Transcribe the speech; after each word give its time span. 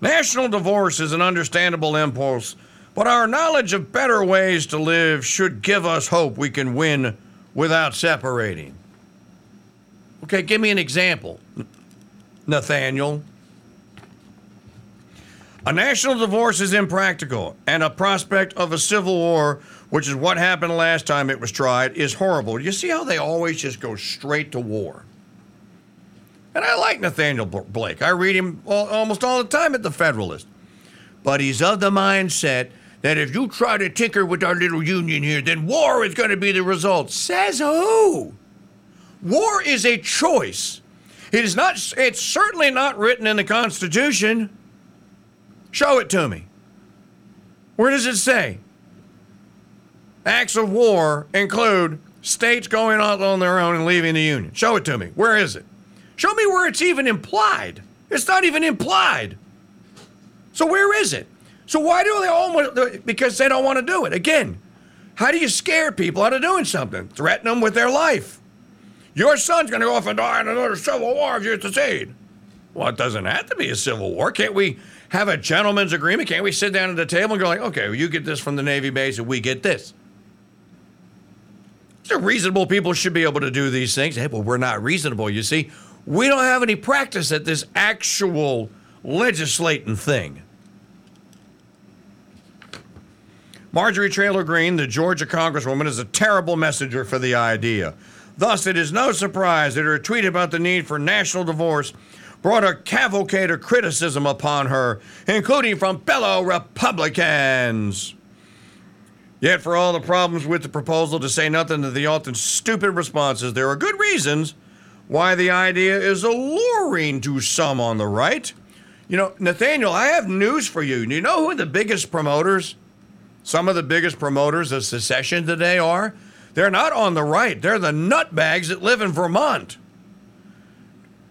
National 0.00 0.48
divorce 0.48 1.00
is 1.00 1.12
an 1.12 1.22
understandable 1.22 1.96
impulse, 1.96 2.56
but 2.94 3.06
our 3.06 3.26
knowledge 3.26 3.72
of 3.72 3.92
better 3.92 4.24
ways 4.24 4.66
to 4.66 4.78
live 4.78 5.24
should 5.24 5.62
give 5.62 5.86
us 5.86 6.08
hope 6.08 6.36
we 6.36 6.50
can 6.50 6.74
win 6.74 7.16
without 7.54 7.94
separating. 7.94 8.74
Okay, 10.24 10.42
give 10.42 10.60
me 10.60 10.70
an 10.70 10.78
example, 10.78 11.40
Nathaniel. 12.46 13.22
A 15.64 15.72
national 15.72 16.18
divorce 16.18 16.60
is 16.60 16.74
impractical, 16.74 17.56
and 17.66 17.82
a 17.82 17.90
prospect 17.90 18.52
of 18.54 18.72
a 18.72 18.78
civil 18.78 19.16
war, 19.16 19.60
which 19.90 20.08
is 20.08 20.14
what 20.14 20.36
happened 20.36 20.76
last 20.76 21.06
time 21.06 21.30
it 21.30 21.40
was 21.40 21.50
tried, 21.50 21.96
is 21.96 22.14
horrible. 22.14 22.60
You 22.60 22.70
see 22.70 22.88
how 22.88 23.02
they 23.02 23.18
always 23.18 23.60
just 23.60 23.80
go 23.80 23.96
straight 23.96 24.52
to 24.52 24.60
war? 24.60 25.04
And 26.56 26.64
I 26.64 26.74
like 26.74 27.00
Nathaniel 27.00 27.44
Blake. 27.44 28.00
I 28.00 28.08
read 28.08 28.34
him 28.34 28.62
all, 28.64 28.88
almost 28.88 29.22
all 29.22 29.42
the 29.42 29.48
time 29.50 29.74
at 29.74 29.82
the 29.82 29.90
Federalist. 29.90 30.46
But 31.22 31.40
he's 31.40 31.60
of 31.60 31.80
the 31.80 31.90
mindset 31.90 32.70
that 33.02 33.18
if 33.18 33.34
you 33.34 33.46
try 33.48 33.76
to 33.76 33.90
tinker 33.90 34.24
with 34.24 34.42
our 34.42 34.54
little 34.54 34.82
union 34.82 35.22
here, 35.22 35.42
then 35.42 35.66
war 35.66 36.02
is 36.02 36.14
going 36.14 36.30
to 36.30 36.36
be 36.38 36.52
the 36.52 36.62
result. 36.62 37.10
Says 37.10 37.58
who? 37.58 38.32
War 39.22 39.62
is 39.64 39.84
a 39.84 39.98
choice. 39.98 40.80
It 41.30 41.44
is 41.44 41.54
not. 41.54 41.76
It's 41.98 42.22
certainly 42.22 42.70
not 42.70 42.96
written 42.96 43.26
in 43.26 43.36
the 43.36 43.44
Constitution. 43.44 44.48
Show 45.72 45.98
it 45.98 46.08
to 46.08 46.26
me. 46.26 46.46
Where 47.76 47.90
does 47.90 48.06
it 48.06 48.16
say? 48.16 48.60
Acts 50.24 50.56
of 50.56 50.72
war 50.72 51.26
include 51.34 51.98
states 52.22 52.66
going 52.66 52.98
out 52.98 53.20
on 53.20 53.40
their 53.40 53.58
own 53.58 53.76
and 53.76 53.84
leaving 53.84 54.14
the 54.14 54.22
Union. 54.22 54.54
Show 54.54 54.76
it 54.76 54.86
to 54.86 54.96
me. 54.96 55.08
Where 55.14 55.36
is 55.36 55.54
it? 55.54 55.66
Show 56.16 56.32
me 56.34 56.46
where 56.46 56.66
it's 56.66 56.82
even 56.82 57.06
implied. 57.06 57.82
It's 58.10 58.26
not 58.26 58.44
even 58.44 58.64
implied. 58.64 59.36
So 60.52 60.66
where 60.66 60.98
is 60.98 61.12
it? 61.12 61.26
So 61.66 61.80
why 61.80 62.04
do 62.04 62.20
they 62.20 62.28
all? 62.28 62.98
Because 63.04 63.38
they 63.38 63.48
don't 63.48 63.64
want 63.64 63.78
to 63.78 63.84
do 63.84 64.04
it. 64.04 64.12
Again, 64.12 64.58
how 65.16 65.30
do 65.30 65.38
you 65.38 65.48
scare 65.48 65.92
people 65.92 66.22
out 66.22 66.32
of 66.32 66.42
doing 66.42 66.64
something? 66.64 67.08
Threaten 67.08 67.46
them 67.46 67.60
with 67.60 67.74
their 67.74 67.90
life. 67.90 68.40
Your 69.14 69.36
son's 69.36 69.70
going 69.70 69.80
to 69.80 69.86
go 69.86 69.94
off 69.94 70.06
and 70.06 70.16
die 70.16 70.40
in 70.40 70.48
another 70.48 70.76
civil 70.76 71.14
war 71.14 71.36
if 71.36 71.44
you 71.44 71.60
secede. 71.60 72.14
Well, 72.74 72.88
it 72.88 72.96
doesn't 72.96 73.24
have 73.24 73.46
to 73.46 73.56
be 73.56 73.70
a 73.70 73.76
civil 73.76 74.12
war. 74.12 74.30
Can't 74.30 74.52
we 74.54 74.78
have 75.08 75.28
a 75.28 75.36
gentleman's 75.36 75.94
agreement? 75.94 76.28
Can't 76.28 76.44
we 76.44 76.52
sit 76.52 76.72
down 76.72 76.90
at 76.90 76.96
the 76.96 77.06
table 77.06 77.32
and 77.32 77.40
go 77.40 77.48
like, 77.48 77.60
okay, 77.60 77.86
well, 77.86 77.94
you 77.94 78.08
get 78.08 78.24
this 78.24 78.38
from 78.38 78.56
the 78.56 78.62
Navy 78.62 78.90
base 78.90 79.18
and 79.18 79.26
we 79.26 79.40
get 79.40 79.62
this? 79.62 79.94
So 82.02 82.20
reasonable 82.20 82.66
people 82.66 82.92
should 82.92 83.14
be 83.14 83.24
able 83.24 83.40
to 83.40 83.50
do 83.50 83.70
these 83.70 83.94
things. 83.94 84.16
Hey, 84.16 84.26
well, 84.26 84.42
we're 84.42 84.58
not 84.58 84.82
reasonable, 84.82 85.30
you 85.30 85.42
see. 85.42 85.70
We 86.06 86.28
don't 86.28 86.44
have 86.44 86.62
any 86.62 86.76
practice 86.76 87.32
at 87.32 87.44
this 87.44 87.64
actual 87.74 88.70
legislating 89.02 89.96
thing. 89.96 90.42
Marjorie 93.72 94.08
Taylor 94.08 94.44
Greene, 94.44 94.76
the 94.76 94.86
Georgia 94.86 95.26
Congresswoman, 95.26 95.86
is 95.86 95.98
a 95.98 96.04
terrible 96.04 96.56
messenger 96.56 97.04
for 97.04 97.18
the 97.18 97.34
idea. 97.34 97.94
Thus, 98.38 98.66
it 98.66 98.76
is 98.76 98.92
no 98.92 99.12
surprise 99.12 99.74
that 99.74 99.82
her 99.82 99.98
tweet 99.98 100.24
about 100.24 100.50
the 100.50 100.58
need 100.58 100.86
for 100.86 100.98
national 100.98 101.44
divorce 101.44 101.92
brought 102.40 102.64
a 102.64 102.76
cavalcade 102.76 103.50
of 103.50 103.60
criticism 103.60 104.26
upon 104.26 104.66
her, 104.66 105.00
including 105.26 105.76
from 105.76 106.00
fellow 106.02 106.42
Republicans. 106.42 108.14
Yet, 109.40 109.60
for 109.60 109.76
all 109.76 109.92
the 109.92 110.00
problems 110.00 110.46
with 110.46 110.62
the 110.62 110.68
proposal, 110.68 111.20
to 111.20 111.28
say 111.28 111.48
nothing 111.48 111.84
of 111.84 111.92
the 111.92 112.06
often 112.06 112.34
stupid 112.34 112.92
responses, 112.92 113.52
there 113.52 113.68
are 113.68 113.76
good 113.76 113.98
reasons 113.98 114.54
why 115.08 115.34
the 115.34 115.50
idea 115.50 115.98
is 115.98 116.24
alluring 116.24 117.20
to 117.22 117.40
some 117.40 117.80
on 117.80 117.98
the 117.98 118.06
right. 118.06 118.52
You 119.08 119.16
know, 119.16 119.34
Nathaniel, 119.38 119.92
I 119.92 120.06
have 120.06 120.28
news 120.28 120.66
for 120.66 120.82
you. 120.82 120.96
You 120.96 121.20
know 121.20 121.48
who 121.48 121.54
the 121.54 121.66
biggest 121.66 122.10
promoters, 122.10 122.74
some 123.42 123.68
of 123.68 123.76
the 123.76 123.82
biggest 123.82 124.18
promoters 124.18 124.72
of 124.72 124.84
secession 124.84 125.46
today 125.46 125.78
are? 125.78 126.14
They're 126.54 126.70
not 126.70 126.92
on 126.92 127.14
the 127.14 127.22
right. 127.22 127.60
They're 127.60 127.78
the 127.78 127.92
nutbags 127.92 128.68
that 128.68 128.82
live 128.82 129.00
in 129.00 129.12
Vermont. 129.12 129.76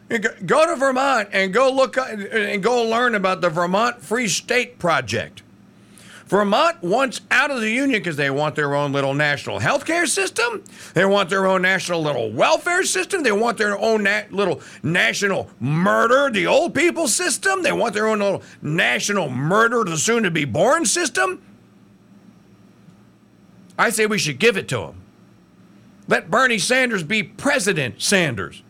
Go 0.07 0.67
to 0.67 0.75
Vermont 0.75 1.29
and 1.33 1.51
go 1.51 1.71
look 1.71 1.97
uh, 1.97 2.03
and 2.03 2.61
go 2.61 2.83
learn 2.83 3.15
about 3.15 3.41
the 3.41 3.49
Vermont 3.49 4.03
Free 4.03 4.27
State 4.27 4.77
Project. 4.77 5.41
Vermont 6.27 6.81
wants 6.81 7.21
out 7.29 7.51
of 7.51 7.61
the 7.61 7.69
union 7.69 7.99
because 7.99 8.15
they 8.15 8.31
want 8.31 8.55
their 8.55 8.73
own 8.73 8.91
little 8.91 9.13
national 9.13 9.59
health 9.59 9.85
care 9.85 10.07
system. 10.07 10.63
They 10.95 11.05
want 11.05 11.29
their 11.29 11.45
own 11.45 11.61
national 11.61 12.01
little 12.01 12.31
welfare 12.31 12.83
system. 12.83 13.21
They 13.21 13.31
want 13.31 13.59
their 13.59 13.77
own 13.77 14.03
na- 14.03 14.23
little 14.31 14.61
national 14.81 15.49
murder, 15.59 16.31
the 16.31 16.47
old 16.47 16.73
people 16.73 17.07
system. 17.07 17.61
They 17.61 17.71
want 17.71 17.93
their 17.93 18.07
own 18.07 18.19
little 18.19 18.41
national 18.61 19.29
murder, 19.29 19.83
the 19.83 19.97
soon 19.97 20.23
to 20.23 20.31
be 20.31 20.45
born 20.45 20.85
system. 20.85 21.43
I 23.77 23.91
say 23.91 24.07
we 24.07 24.17
should 24.17 24.39
give 24.39 24.57
it 24.57 24.67
to 24.69 24.77
them. 24.77 25.01
Let 26.07 26.31
Bernie 26.31 26.59
Sanders 26.59 27.03
be 27.03 27.21
President 27.21 28.01
Sanders 28.01 28.63